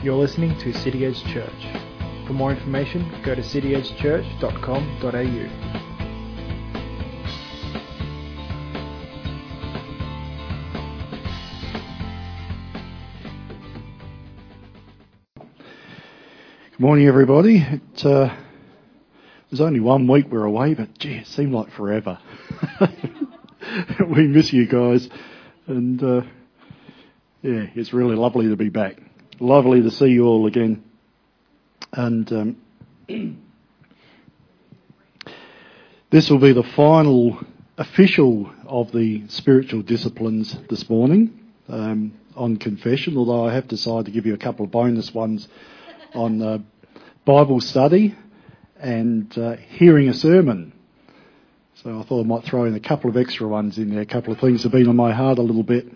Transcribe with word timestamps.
You're 0.00 0.14
listening 0.14 0.56
to 0.58 0.72
City 0.72 1.04
Edge 1.04 1.20
Church. 1.24 1.66
For 2.28 2.32
more 2.32 2.52
information, 2.52 3.20
go 3.24 3.34
to 3.34 3.40
cityedgechurch.com.au. 3.40 5.08
Good 16.70 16.78
morning, 16.78 17.08
everybody. 17.08 17.56
It 17.56 18.06
uh, 18.06 18.32
was 19.50 19.60
only 19.60 19.80
one 19.80 20.06
week 20.06 20.26
we're 20.30 20.44
away, 20.44 20.74
but 20.74 20.96
gee, 20.96 21.14
it 21.14 21.26
seemed 21.26 21.52
like 21.52 21.72
forever. 21.72 22.20
we 24.08 24.28
miss 24.28 24.52
you 24.52 24.64
guys, 24.68 25.08
and 25.66 26.00
uh, 26.00 26.22
yeah, 27.42 27.66
it's 27.74 27.92
really 27.92 28.14
lovely 28.14 28.48
to 28.48 28.54
be 28.54 28.68
back. 28.68 29.07
Lovely 29.40 29.82
to 29.82 29.90
see 29.92 30.06
you 30.06 30.26
all 30.26 30.46
again, 30.48 30.82
and 31.92 32.32
um, 32.32 32.56
this 36.10 36.28
will 36.28 36.40
be 36.40 36.52
the 36.52 36.64
final 36.64 37.38
official 37.76 38.50
of 38.66 38.90
the 38.90 39.28
spiritual 39.28 39.82
disciplines 39.82 40.58
this 40.68 40.90
morning 40.90 41.38
um, 41.68 42.18
on 42.34 42.56
confession. 42.56 43.16
Although 43.16 43.46
I 43.46 43.54
have 43.54 43.68
decided 43.68 44.06
to 44.06 44.10
give 44.10 44.26
you 44.26 44.34
a 44.34 44.38
couple 44.38 44.64
of 44.64 44.72
bonus 44.72 45.14
ones 45.14 45.46
on 46.14 46.42
uh, 46.42 46.58
Bible 47.24 47.60
study 47.60 48.16
and 48.80 49.38
uh, 49.38 49.54
hearing 49.54 50.08
a 50.08 50.14
sermon. 50.14 50.72
So 51.76 52.00
I 52.00 52.02
thought 52.02 52.24
I 52.24 52.26
might 52.26 52.42
throw 52.42 52.64
in 52.64 52.74
a 52.74 52.80
couple 52.80 53.08
of 53.08 53.16
extra 53.16 53.46
ones 53.46 53.78
in 53.78 53.90
there. 53.90 54.00
A 54.00 54.06
couple 54.06 54.32
of 54.32 54.40
things 54.40 54.64
have 54.64 54.72
been 54.72 54.88
on 54.88 54.96
my 54.96 55.12
heart 55.12 55.38
a 55.38 55.42
little 55.42 55.62
bit 55.62 55.86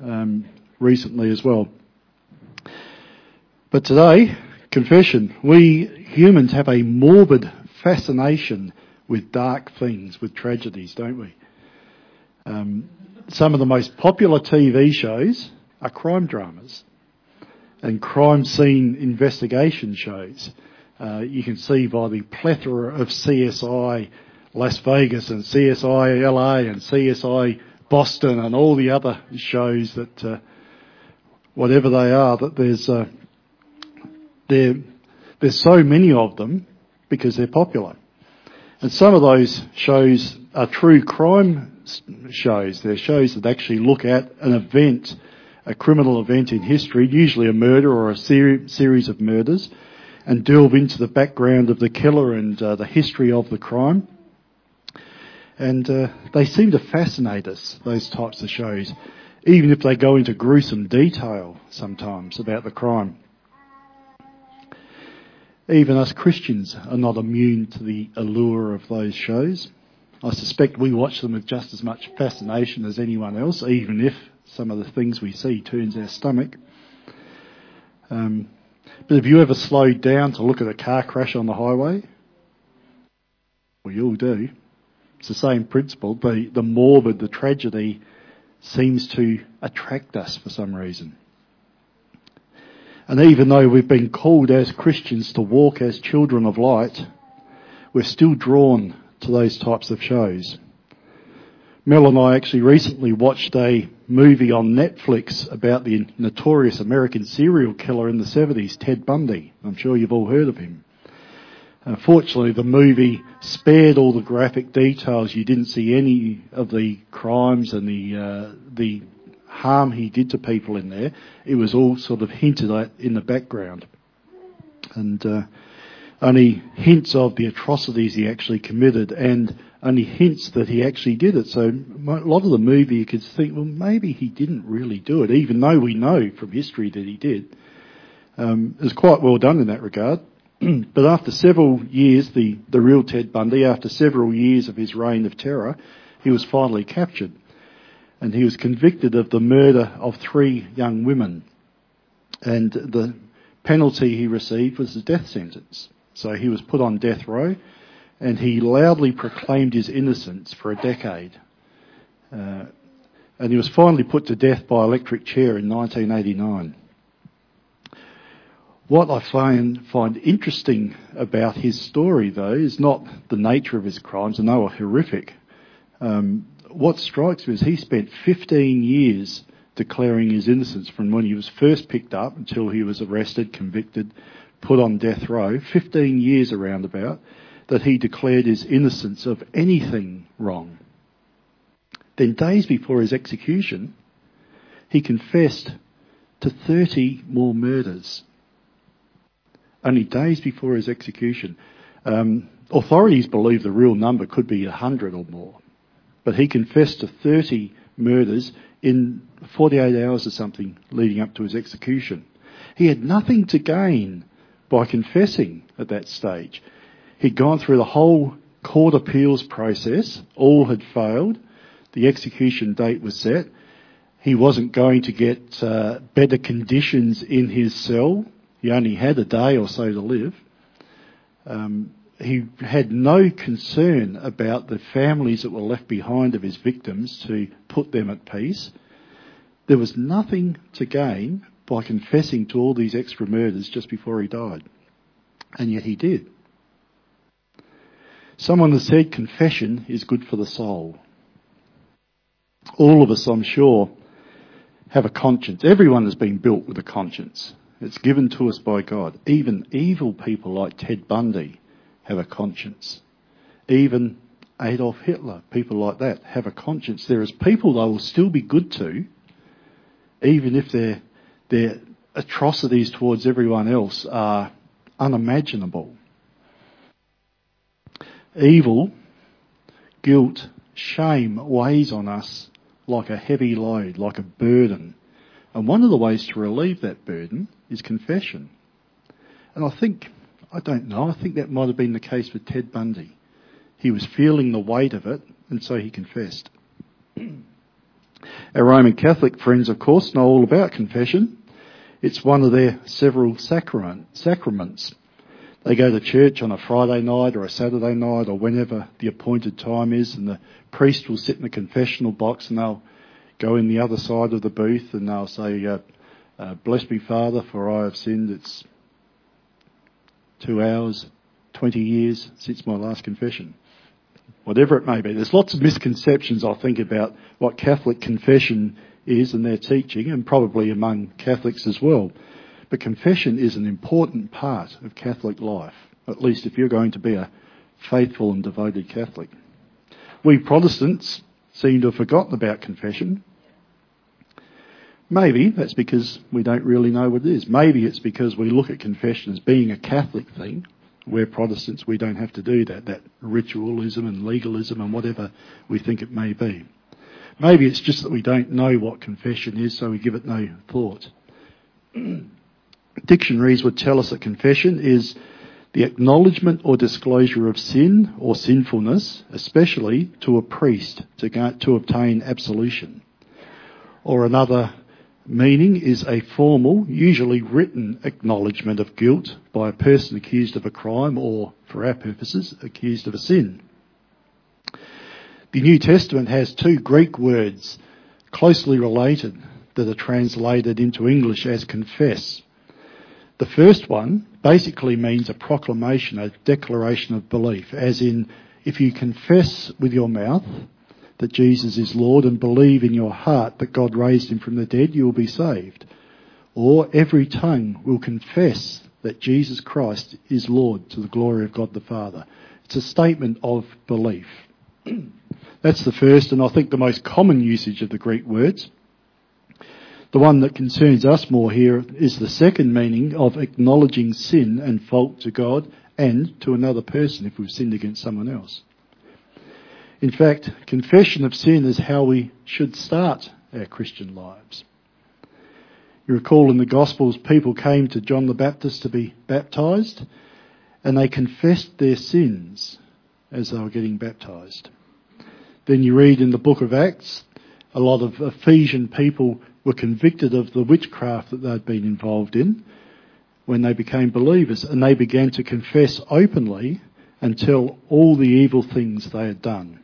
um, 0.00 0.46
recently 0.80 1.30
as 1.30 1.44
well. 1.44 1.68
But 3.70 3.84
today, 3.84 4.34
confession. 4.70 5.36
We 5.44 6.06
humans 6.08 6.52
have 6.52 6.68
a 6.68 6.80
morbid 6.80 7.52
fascination 7.82 8.72
with 9.08 9.30
dark 9.30 9.72
things, 9.72 10.22
with 10.22 10.34
tragedies, 10.34 10.94
don't 10.94 11.18
we? 11.18 11.34
Um, 12.46 12.88
some 13.28 13.52
of 13.52 13.60
the 13.60 13.66
most 13.66 13.98
popular 13.98 14.40
TV 14.40 14.90
shows 14.94 15.50
are 15.82 15.90
crime 15.90 16.26
dramas 16.26 16.82
and 17.82 18.00
crime 18.00 18.46
scene 18.46 18.96
investigation 18.98 19.94
shows. 19.94 20.50
Uh, 20.98 21.18
you 21.18 21.42
can 21.42 21.58
see 21.58 21.86
by 21.86 22.08
the 22.08 22.22
plethora 22.22 22.98
of 22.98 23.08
CSI 23.08 24.08
Las 24.54 24.78
Vegas 24.78 25.28
and 25.28 25.44
CSI 25.44 26.22
LA 26.22 26.56
and 26.70 26.76
CSI 26.76 27.60
Boston 27.90 28.38
and 28.38 28.54
all 28.54 28.76
the 28.76 28.88
other 28.88 29.20
shows 29.36 29.92
that, 29.92 30.24
uh, 30.24 30.38
whatever 31.54 31.90
they 31.90 32.12
are, 32.12 32.38
that 32.38 32.56
there's 32.56 32.88
uh, 32.88 33.04
there 34.48 34.74
there's 35.40 35.60
so 35.60 35.82
many 35.82 36.12
of 36.12 36.36
them 36.36 36.66
because 37.08 37.36
they're 37.36 37.46
popular. 37.46 37.96
And 38.80 38.92
some 38.92 39.14
of 39.14 39.22
those 39.22 39.62
shows 39.74 40.36
are 40.54 40.66
true 40.66 41.02
crime 41.02 41.82
shows. 42.30 42.82
They're 42.82 42.96
shows 42.96 43.34
that 43.34 43.46
actually 43.46 43.78
look 43.78 44.04
at 44.04 44.32
an 44.40 44.54
event 44.54 45.16
a 45.68 45.74
criminal 45.74 46.18
event 46.18 46.50
in 46.50 46.62
history, 46.62 47.06
usually 47.06 47.46
a 47.46 47.52
murder 47.52 47.92
or 47.92 48.10
a 48.10 48.16
seri- 48.16 48.66
series 48.70 49.08
of 49.10 49.20
murders, 49.20 49.68
and 50.24 50.42
delve 50.42 50.72
into 50.72 50.96
the 50.96 51.06
background 51.06 51.68
of 51.68 51.78
the 51.78 51.90
killer 51.90 52.32
and 52.32 52.60
uh, 52.62 52.74
the 52.74 52.86
history 52.86 53.30
of 53.30 53.50
the 53.50 53.58
crime. 53.58 54.08
And 55.58 55.88
uh, 55.90 56.08
they 56.32 56.46
seem 56.46 56.70
to 56.70 56.78
fascinate 56.78 57.46
us, 57.46 57.78
those 57.84 58.08
types 58.08 58.40
of 58.40 58.48
shows, 58.48 58.94
even 59.44 59.70
if 59.70 59.80
they 59.80 59.94
go 59.94 60.16
into 60.16 60.32
gruesome 60.32 60.88
detail 60.88 61.58
sometimes 61.68 62.38
about 62.38 62.64
the 62.64 62.70
crime. 62.70 63.18
Even 65.70 65.98
us 65.98 66.12
Christians 66.12 66.74
are 66.88 66.96
not 66.96 67.18
immune 67.18 67.66
to 67.66 67.82
the 67.82 68.08
allure 68.16 68.74
of 68.74 68.88
those 68.88 69.14
shows. 69.14 69.70
I 70.22 70.30
suspect 70.30 70.78
we 70.78 70.94
watch 70.94 71.20
them 71.20 71.32
with 71.32 71.44
just 71.44 71.74
as 71.74 71.82
much 71.82 72.10
fascination 72.16 72.86
as 72.86 72.98
anyone 72.98 73.36
else, 73.36 73.62
even 73.62 74.00
if 74.00 74.14
some 74.46 74.70
of 74.70 74.78
the 74.78 74.90
things 74.92 75.20
we 75.20 75.32
see 75.32 75.60
turns 75.60 75.94
our 75.96 76.08
stomach. 76.08 76.56
Um, 78.08 78.48
but 79.06 79.16
have 79.16 79.26
you 79.26 79.42
ever 79.42 79.52
slowed 79.52 80.00
down 80.00 80.32
to 80.32 80.42
look 80.42 80.62
at 80.62 80.68
a 80.68 80.74
car 80.74 81.02
crash 81.02 81.36
on 81.36 81.44
the 81.44 81.52
highway? 81.52 82.02
We 83.84 84.00
all 84.00 84.16
do. 84.16 84.48
It's 85.18 85.28
the 85.28 85.34
same 85.34 85.64
principle. 85.64 86.14
The, 86.14 86.50
the 86.50 86.62
morbid, 86.62 87.18
the 87.18 87.28
tragedy 87.28 88.00
seems 88.60 89.06
to 89.08 89.44
attract 89.60 90.16
us 90.16 90.38
for 90.38 90.48
some 90.48 90.74
reason. 90.74 91.16
And 93.08 93.20
even 93.20 93.48
though 93.48 93.66
we've 93.66 93.88
been 93.88 94.10
called 94.10 94.50
as 94.50 94.70
Christians 94.70 95.32
to 95.32 95.40
walk 95.40 95.80
as 95.80 95.98
children 95.98 96.44
of 96.44 96.58
light, 96.58 97.06
we're 97.94 98.02
still 98.02 98.34
drawn 98.34 98.94
to 99.20 99.30
those 99.30 99.56
types 99.56 99.90
of 99.90 100.02
shows. 100.02 100.58
Mel 101.86 102.06
and 102.06 102.18
I 102.18 102.36
actually 102.36 102.60
recently 102.60 103.14
watched 103.14 103.56
a 103.56 103.88
movie 104.08 104.52
on 104.52 104.74
Netflix 104.74 105.50
about 105.50 105.84
the 105.84 106.06
notorious 106.18 106.80
American 106.80 107.24
serial 107.24 107.72
killer 107.72 108.10
in 108.10 108.18
the 108.18 108.26
70s, 108.26 108.76
Ted 108.78 109.06
Bundy. 109.06 109.54
I'm 109.64 109.74
sure 109.74 109.96
you've 109.96 110.12
all 110.12 110.28
heard 110.28 110.48
of 110.48 110.58
him. 110.58 110.84
Unfortunately, 111.86 112.52
the 112.52 112.62
movie 112.62 113.22
spared 113.40 113.96
all 113.96 114.12
the 114.12 114.20
graphic 114.20 114.70
details. 114.72 115.34
You 115.34 115.46
didn't 115.46 115.64
see 115.64 115.94
any 115.94 116.44
of 116.52 116.68
the 116.70 116.98
crimes 117.10 117.72
and 117.72 117.88
the 117.88 118.18
uh, 118.18 118.52
the 118.70 119.00
harm 119.58 119.92
he 119.92 120.08
did 120.08 120.30
to 120.30 120.38
people 120.38 120.76
in 120.76 120.88
there. 120.88 121.12
It 121.44 121.56
was 121.56 121.74
all 121.74 121.96
sort 121.96 122.22
of 122.22 122.30
hinted 122.30 122.70
at 122.70 122.92
in 122.98 123.14
the 123.14 123.20
background, 123.20 123.86
and 124.94 125.24
uh, 125.26 125.42
only 126.22 126.62
hints 126.74 127.14
of 127.14 127.36
the 127.36 127.46
atrocities 127.46 128.14
he 128.14 128.28
actually 128.28 128.60
committed 128.60 129.12
and 129.12 129.56
only 129.82 130.04
hints 130.04 130.50
that 130.50 130.68
he 130.68 130.82
actually 130.82 131.16
did 131.16 131.36
it. 131.36 131.46
So 131.46 131.68
a 131.68 132.26
lot 132.26 132.44
of 132.44 132.50
the 132.50 132.58
movie 132.58 132.96
you 132.96 133.06
could 133.06 133.22
think, 133.22 133.54
well, 133.54 133.64
maybe 133.64 134.12
he 134.12 134.28
didn't 134.28 134.64
really 134.66 134.98
do 134.98 135.22
it, 135.22 135.30
even 135.30 135.60
though 135.60 135.78
we 135.78 135.94
know 135.94 136.30
from 136.36 136.50
history 136.50 136.90
that 136.90 137.04
he 137.04 137.16
did. 137.16 137.56
Um, 138.36 138.76
it 138.78 138.84
was 138.84 138.92
quite 138.92 139.22
well 139.22 139.38
done 139.38 139.60
in 139.60 139.68
that 139.68 139.82
regard. 139.82 140.20
but 140.60 141.06
after 141.06 141.30
several 141.30 141.84
years, 141.84 142.30
the, 142.30 142.58
the 142.68 142.80
real 142.80 143.04
Ted 143.04 143.32
Bundy, 143.32 143.64
after 143.64 143.88
several 143.88 144.34
years 144.34 144.68
of 144.68 144.76
his 144.76 144.94
reign 144.94 145.26
of 145.26 145.36
terror, 145.36 145.76
he 146.22 146.30
was 146.30 146.44
finally 146.44 146.84
captured. 146.84 147.32
And 148.20 148.34
he 148.34 148.44
was 148.44 148.56
convicted 148.56 149.14
of 149.14 149.30
the 149.30 149.40
murder 149.40 149.92
of 149.98 150.16
three 150.16 150.66
young 150.74 151.04
women. 151.04 151.44
And 152.42 152.72
the 152.72 153.14
penalty 153.62 154.16
he 154.16 154.26
received 154.26 154.78
was 154.78 154.94
the 154.94 155.02
death 155.02 155.28
sentence. 155.28 155.88
So 156.14 156.34
he 156.34 156.48
was 156.48 156.60
put 156.62 156.80
on 156.80 156.98
death 156.98 157.28
row 157.28 157.54
and 158.20 158.38
he 158.38 158.60
loudly 158.60 159.12
proclaimed 159.12 159.74
his 159.74 159.88
innocence 159.88 160.52
for 160.52 160.72
a 160.72 160.76
decade. 160.76 161.40
Uh, 162.32 162.64
and 163.38 163.50
he 163.50 163.56
was 163.56 163.68
finally 163.68 164.02
put 164.02 164.26
to 164.26 164.36
death 164.36 164.66
by 164.66 164.82
electric 164.82 165.24
chair 165.24 165.56
in 165.56 165.68
1989. 165.68 166.74
What 168.88 169.10
I 169.10 169.20
find, 169.20 169.86
find 169.88 170.16
interesting 170.16 170.96
about 171.14 171.54
his 171.54 171.80
story, 171.80 172.30
though, 172.30 172.54
is 172.54 172.80
not 172.80 173.04
the 173.28 173.36
nature 173.36 173.76
of 173.76 173.84
his 173.84 173.98
crimes, 173.98 174.38
and 174.38 174.48
they 174.48 174.54
were 174.54 174.70
horrific. 174.70 175.34
Um, 176.00 176.46
what 176.78 176.96
strikes 176.96 177.48
me 177.48 177.54
is 177.54 177.60
he 177.60 177.74
spent 177.74 178.08
15 178.24 178.84
years 178.84 179.42
declaring 179.74 180.30
his 180.30 180.46
innocence 180.46 180.88
from 180.88 181.10
when 181.10 181.24
he 181.24 181.34
was 181.34 181.48
first 181.48 181.88
picked 181.88 182.14
up 182.14 182.36
until 182.36 182.68
he 182.68 182.84
was 182.84 183.02
arrested, 183.02 183.52
convicted, 183.52 184.14
put 184.60 184.78
on 184.78 184.96
death 184.96 185.28
row, 185.28 185.58
15 185.58 186.20
years 186.20 186.52
around 186.52 186.84
about, 186.84 187.20
that 187.66 187.82
he 187.82 187.98
declared 187.98 188.46
his 188.46 188.64
innocence 188.64 189.26
of 189.26 189.42
anything 189.52 190.28
wrong. 190.38 190.78
Then, 192.16 192.34
days 192.34 192.66
before 192.66 193.00
his 193.00 193.12
execution, 193.12 193.94
he 194.88 195.00
confessed 195.00 195.72
to 196.40 196.50
30 196.50 197.24
more 197.26 197.54
murders. 197.54 198.22
Only 199.82 200.04
days 200.04 200.40
before 200.40 200.76
his 200.76 200.88
execution. 200.88 201.56
Um, 202.04 202.48
authorities 202.70 203.26
believe 203.26 203.64
the 203.64 203.72
real 203.72 203.96
number 203.96 204.26
could 204.26 204.46
be 204.46 204.64
100 204.64 205.14
or 205.14 205.24
more. 205.24 205.56
But 206.28 206.36
he 206.36 206.46
confessed 206.46 207.00
to 207.00 207.06
30 207.06 207.72
murders 207.96 208.52
in 208.82 209.22
48 209.56 210.04
hours 210.04 210.26
or 210.26 210.30
something 210.30 210.76
leading 210.90 211.22
up 211.22 211.32
to 211.36 211.42
his 211.42 211.54
execution. 211.54 212.26
He 212.74 212.88
had 212.88 213.02
nothing 213.02 213.46
to 213.46 213.58
gain 213.58 214.26
by 214.68 214.84
confessing 214.84 215.62
at 215.78 215.88
that 215.88 216.06
stage. 216.06 216.62
He'd 217.16 217.34
gone 217.34 217.60
through 217.60 217.78
the 217.78 217.84
whole 217.84 218.34
court 218.62 218.92
appeals 218.92 219.42
process. 219.42 220.20
All 220.36 220.66
had 220.66 220.82
failed. 220.92 221.38
The 221.94 222.06
execution 222.06 222.74
date 222.74 223.00
was 223.00 223.18
set. 223.18 223.46
He 224.20 224.34
wasn't 224.34 224.72
going 224.72 225.00
to 225.04 225.12
get 225.12 225.62
uh, 225.62 226.00
better 226.12 226.36
conditions 226.36 227.22
in 227.22 227.48
his 227.48 227.74
cell. 227.74 228.26
He 228.60 228.70
only 228.70 228.96
had 228.96 229.18
a 229.18 229.24
day 229.24 229.56
or 229.56 229.66
so 229.66 229.90
to 229.90 230.00
live. 230.02 230.34
Um, 231.46 231.94
he 232.20 232.46
had 232.60 232.90
no 232.90 233.30
concern 233.30 234.16
about 234.16 234.66
the 234.66 234.78
families 234.78 235.42
that 235.42 235.52
were 235.52 235.60
left 235.60 235.86
behind 235.86 236.34
of 236.34 236.42
his 236.42 236.56
victims 236.56 237.20
to 237.26 237.48
put 237.68 237.92
them 237.92 238.10
at 238.10 238.24
peace. 238.24 238.72
There 239.66 239.78
was 239.78 239.96
nothing 239.96 240.56
to 240.74 240.86
gain 240.86 241.46
by 241.66 241.82
confessing 241.82 242.46
to 242.46 242.58
all 242.58 242.74
these 242.74 242.94
extra 242.94 243.26
murders 243.26 243.68
just 243.68 243.88
before 243.88 244.20
he 244.20 244.26
died. 244.28 244.64
And 245.58 245.70
yet 245.70 245.84
he 245.84 245.94
did. 245.94 246.28
Someone 248.36 248.72
has 248.72 248.86
said 248.86 249.12
confession 249.12 249.84
is 249.88 250.04
good 250.04 250.26
for 250.26 250.36
the 250.36 250.46
soul. 250.46 250.98
All 252.76 253.02
of 253.02 253.10
us, 253.10 253.26
I'm 253.26 253.42
sure, 253.42 253.90
have 254.90 255.04
a 255.04 255.10
conscience. 255.10 255.62
Everyone 255.64 256.04
has 256.04 256.14
been 256.14 256.38
built 256.38 256.66
with 256.66 256.78
a 256.78 256.82
conscience. 256.82 257.54
It's 257.80 257.98
given 257.98 258.28
to 258.30 258.48
us 258.48 258.58
by 258.58 258.82
God. 258.82 259.20
Even 259.26 259.66
evil 259.70 260.12
people 260.12 260.52
like 260.52 260.78
Ted 260.78 261.06
Bundy 261.06 261.60
have 262.08 262.18
a 262.18 262.24
conscience. 262.24 263.02
Even 263.68 264.16
Adolf 264.60 264.96
Hitler, 265.00 265.42
people 265.50 265.76
like 265.76 265.98
that, 265.98 266.22
have 266.24 266.46
a 266.46 266.50
conscience. 266.50 267.06
There 267.06 267.20
is 267.20 267.30
people 267.30 267.74
they 267.74 267.80
will 267.80 267.98
still 267.98 268.30
be 268.30 268.40
good 268.40 268.72
to, 268.72 269.04
even 270.22 270.56
if 270.56 270.72
their, 270.72 271.02
their 271.50 271.80
atrocities 272.14 272.90
towards 272.90 273.26
everyone 273.26 273.70
else 273.70 274.06
are 274.06 274.50
unimaginable. 274.98 275.94
Evil, 278.40 278.90
guilt, 280.02 280.48
shame 280.72 281.36
weighs 281.36 281.92
on 281.92 282.08
us 282.08 282.50
like 282.86 283.10
a 283.10 283.18
heavy 283.18 283.54
load, 283.54 283.98
like 283.98 284.18
a 284.18 284.22
burden. 284.22 284.94
And 285.52 285.68
one 285.68 285.84
of 285.84 285.90
the 285.90 285.96
ways 285.96 286.26
to 286.28 286.40
relieve 286.40 286.80
that 286.80 287.04
burden 287.04 287.48
is 287.68 287.82
confession. 287.82 288.48
And 289.54 289.62
I 289.62 289.70
think, 289.70 290.10
I 290.50 290.60
don't 290.60 290.88
know, 290.88 291.08
I 291.08 291.12
think 291.12 291.34
that 291.34 291.50
might 291.50 291.66
have 291.66 291.76
been 291.76 291.92
the 291.92 292.00
case 292.00 292.32
with 292.32 292.46
Ted 292.46 292.72
Bundy. 292.72 293.14
He 293.76 293.90
was 293.90 294.06
feeling 294.06 294.50
the 294.50 294.58
weight 294.58 294.94
of 294.94 295.06
it, 295.06 295.20
and 295.50 295.62
so 295.62 295.76
he 295.76 295.90
confessed. 295.90 296.48
Our 298.54 298.64
Roman 298.64 298.94
Catholic 298.94 299.38
friends, 299.38 299.68
of 299.68 299.78
course, 299.78 300.14
know 300.14 300.24
all 300.24 300.44
about 300.44 300.72
confession. 300.72 301.36
It's 302.00 302.24
one 302.24 302.42
of 302.42 302.52
their 302.52 302.80
several 302.86 303.36
sacrament, 303.36 304.16
sacraments. 304.16 304.94
They 305.64 305.74
go 305.74 305.90
to 305.90 306.00
church 306.00 306.40
on 306.40 306.50
a 306.50 306.58
Friday 306.58 307.02
night 307.02 307.36
or 307.36 307.44
a 307.44 307.50
Saturday 307.50 307.94
night 307.94 308.28
or 308.28 308.38
whenever 308.38 308.88
the 309.00 309.08
appointed 309.08 309.58
time 309.58 309.92
is, 309.92 310.14
and 310.14 310.26
the 310.26 310.40
priest 310.70 311.10
will 311.10 311.18
sit 311.18 311.36
in 311.36 311.42
the 311.42 311.50
confessional 311.50 312.12
box 312.12 312.48
and 312.48 312.58
they'll 312.58 312.82
go 313.38 313.56
in 313.56 313.68
the 313.68 313.80
other 313.80 313.98
side 313.98 314.32
of 314.32 314.40
the 314.40 314.50
booth 314.50 314.94
and 314.94 315.08
they'll 315.08 315.26
say, 315.26 315.66
uh, 315.66 315.78
uh, 316.38 316.54
Bless 316.54 316.88
me, 316.88 316.98
Father, 316.98 317.42
for 317.42 317.70
I 317.70 317.84
have 317.84 317.96
sinned. 317.96 318.30
It's 318.30 318.64
two 320.38 320.62
hours, 320.62 321.06
20 321.54 321.80
years 321.80 322.30
since 322.38 322.66
my 322.66 322.74
last 322.74 323.04
confession 323.04 323.54
whatever 324.48 324.78
it 324.78 324.86
may 324.86 325.02
be. 325.02 325.12
There's 325.12 325.34
lots 325.34 325.52
of 325.52 325.60
misconceptions, 325.60 326.42
I 326.42 326.54
think, 326.54 326.78
about 326.78 327.14
what 327.36 327.58
Catholic 327.58 328.00
confession 328.00 328.78
is 329.04 329.34
and 329.34 329.44
their 329.44 329.58
teaching, 329.58 330.10
and 330.10 330.26
probably 330.26 330.70
among 330.70 331.08
Catholics 331.18 331.66
as 331.66 331.82
well. 331.82 332.10
But 332.70 332.80
confession 332.80 333.38
is 333.38 333.56
an 333.56 333.66
important 333.66 334.32
part 334.32 334.76
of 334.82 334.94
Catholic 334.94 335.40
life, 335.40 335.74
at 336.06 336.22
least 336.22 336.46
if 336.46 336.56
you're 336.56 336.68
going 336.68 336.92
to 336.92 336.98
be 336.98 337.14
a 337.14 337.30
faithful 337.90 338.32
and 338.32 338.42
devoted 338.42 338.88
Catholic. 338.88 339.28
We 340.24 340.38
Protestants 340.38 341.22
seem 341.52 341.82
to 341.82 341.88
have 341.88 341.96
forgotten 341.96 342.32
about 342.32 342.62
confession. 342.62 343.24
Maybe 345.10 345.50
that's 345.50 345.74
because 345.74 346.18
we 346.32 346.42
don't 346.42 346.64
really 346.64 346.90
know 346.90 347.08
what 347.08 347.22
it 347.22 347.32
is. 347.32 347.46
Maybe 347.46 347.84
it's 347.86 347.98
because 347.98 348.36
we 348.36 348.50
look 348.50 348.70
at 348.70 348.78
confession 348.78 349.32
as 349.32 349.40
being 349.40 349.70
a 349.70 349.76
Catholic 349.76 350.28
thing 350.30 350.66
we're 351.10 351.26
Protestants, 351.26 351.86
we 351.86 351.98
don't 351.98 352.16
have 352.16 352.32
to 352.34 352.42
do 352.42 352.64
that, 352.66 352.86
that 352.86 353.00
ritualism 353.20 354.06
and 354.06 354.24
legalism 354.24 354.80
and 354.80 354.92
whatever 354.92 355.32
we 355.68 355.78
think 355.78 356.02
it 356.02 356.10
may 356.10 356.32
be. 356.32 356.66
Maybe 357.38 357.66
it's 357.66 357.80
just 357.80 358.02
that 358.02 358.12
we 358.12 358.22
don't 358.22 358.50
know 358.50 358.74
what 358.74 359.00
confession 359.00 359.58
is, 359.58 359.76
so 359.76 359.90
we 359.90 359.98
give 359.98 360.14
it 360.14 360.24
no 360.24 360.48
thought. 360.68 361.08
Dictionaries 363.04 363.62
would 363.62 363.78
tell 363.78 363.98
us 363.98 364.10
that 364.10 364.20
confession 364.20 364.80
is 364.80 365.14
the 365.72 365.84
acknowledgement 365.84 366.62
or 366.64 366.76
disclosure 366.76 367.48
of 367.48 367.58
sin 367.58 368.14
or 368.18 368.34
sinfulness, 368.34 369.22
especially 369.30 370.06
to 370.20 370.36
a 370.36 370.42
priest 370.42 371.02
to, 371.18 371.28
go, 371.28 371.52
to 371.52 371.76
obtain 371.76 372.22
absolution. 372.22 373.02
Or 374.02 374.24
another 374.24 374.74
meaning 375.28 375.76
is 375.76 376.04
a 376.04 376.20
formal, 376.20 376.86
usually 376.88 377.42
written 377.42 378.00
acknowledgement 378.02 378.80
of 378.80 378.96
guilt 378.96 379.36
by 379.52 379.68
a 379.68 379.74
person 379.74 380.16
accused 380.16 380.56
of 380.56 380.64
a 380.64 380.70
crime 380.70 381.18
or, 381.18 381.52
for 381.66 381.84
our 381.84 381.94
purposes, 381.94 382.54
accused 382.62 383.06
of 383.06 383.14
a 383.14 383.18
sin. 383.18 383.62
The 385.52 385.60
New 385.60 385.78
Testament 385.78 386.28
has 386.28 386.54
two 386.54 386.78
Greek 386.78 387.18
words 387.18 387.78
closely 388.30 388.78
related 388.78 389.36
that 389.74 389.88
are 389.88 389.94
translated 389.94 390.80
into 390.80 391.08
English 391.08 391.46
as 391.46 391.64
confess. 391.64 392.42
The 393.38 393.46
first 393.46 393.88
one 393.88 394.26
basically 394.42 394.96
means 394.96 395.28
a 395.28 395.34
proclamation, 395.34 396.18
a 396.18 396.30
declaration 396.44 397.14
of 397.14 397.28
belief, 397.28 397.72
as 397.72 398.00
in, 398.00 398.28
if 398.64 398.80
you 398.80 398.92
confess 398.92 399.72
with 399.78 399.92
your 399.92 400.08
mouth 400.08 400.44
that 401.18 401.32
Jesus 401.32 401.76
is 401.76 401.94
Lord 401.94 402.24
and 402.24 402.38
believe 402.38 402.84
in 402.84 402.94
your 402.94 403.12
heart 403.12 403.58
that 403.58 403.72
God 403.72 403.94
raised 403.94 404.30
him 404.30 404.38
from 404.38 404.56
the 404.56 404.66
dead, 404.66 404.94
you 404.94 405.04
will 405.04 405.12
be 405.12 405.26
saved. 405.26 405.84
Or 406.54 406.88
every 406.92 407.26
tongue 407.26 407.80
will 407.84 407.98
confess 407.98 408.82
that 409.02 409.20
Jesus 409.20 409.60
Christ 409.60 410.16
is 410.28 410.48
Lord 410.48 410.90
to 410.90 411.00
the 411.00 411.08
glory 411.08 411.44
of 411.44 411.52
God 411.52 411.74
the 411.74 411.80
Father. 411.80 412.24
It's 412.64 412.76
a 412.76 412.82
statement 412.82 413.38
of 413.42 413.66
belief. 413.86 414.26
That's 415.62 415.82
the 415.82 415.92
first 415.92 416.32
and 416.32 416.42
I 416.42 416.48
think 416.48 416.70
the 416.70 416.76
most 416.76 417.04
common 417.04 417.40
usage 417.40 417.82
of 417.82 417.90
the 417.90 417.98
Greek 417.98 418.24
words. 418.24 418.70
The 420.10 420.18
one 420.18 420.40
that 420.40 420.54
concerns 420.54 421.04
us 421.04 421.30
more 421.30 421.50
here 421.50 421.84
is 421.96 422.18
the 422.18 422.28
second 422.28 422.72
meaning 422.72 423.14
of 423.14 423.36
acknowledging 423.36 424.12
sin 424.14 424.58
and 424.58 424.82
fault 424.84 425.20
to 425.20 425.30
God 425.30 425.70
and 425.98 426.40
to 426.42 426.54
another 426.54 426.80
person 426.80 427.26
if 427.26 427.38
we've 427.38 427.50
sinned 427.50 427.74
against 427.74 428.02
someone 428.02 428.28
else. 428.28 428.62
In 430.00 430.12
fact, 430.12 430.50
confession 430.66 431.24
of 431.24 431.34
sin 431.34 431.64
is 431.64 431.78
how 431.78 432.04
we 432.04 432.30
should 432.44 432.76
start 432.76 433.30
our 433.52 433.66
Christian 433.66 434.14
lives. 434.14 434.62
You 436.06 436.14
recall 436.14 436.52
in 436.52 436.58
the 436.58 436.66
Gospels, 436.66 437.16
people 437.16 437.52
came 437.52 437.88
to 437.88 438.00
John 438.00 438.26
the 438.26 438.34
Baptist 438.34 438.82
to 438.82 438.88
be 438.88 439.14
baptized, 439.26 440.06
and 440.84 440.96
they 440.96 441.08
confessed 441.08 441.78
their 441.78 441.96
sins 441.96 442.78
as 443.32 443.50
they 443.50 443.58
were 443.58 443.70
getting 443.70 443.96
baptized. 443.96 444.70
Then 445.66 445.82
you 445.82 445.96
read 445.96 446.20
in 446.20 446.30
the 446.30 446.38
book 446.38 446.60
of 446.60 446.72
Acts, 446.72 447.24
a 447.74 447.80
lot 447.80 448.00
of 448.00 448.20
Ephesian 448.20 448.86
people 448.86 449.40
were 449.64 449.72
convicted 449.72 450.32
of 450.32 450.52
the 450.52 450.62
witchcraft 450.62 451.32
that 451.32 451.42
they'd 451.42 451.66
been 451.66 451.84
involved 451.84 452.36
in 452.36 452.64
when 453.46 453.62
they 453.62 453.72
became 453.72 454.10
believers, 454.10 454.62
and 454.62 454.80
they 454.80 454.94
began 454.94 455.30
to 455.30 455.42
confess 455.42 456.00
openly 456.08 456.80
and 457.20 457.36
tell 457.36 457.78
all 457.88 458.14
the 458.14 458.28
evil 458.28 458.62
things 458.62 459.10
they 459.10 459.26
had 459.26 459.42
done. 459.42 459.80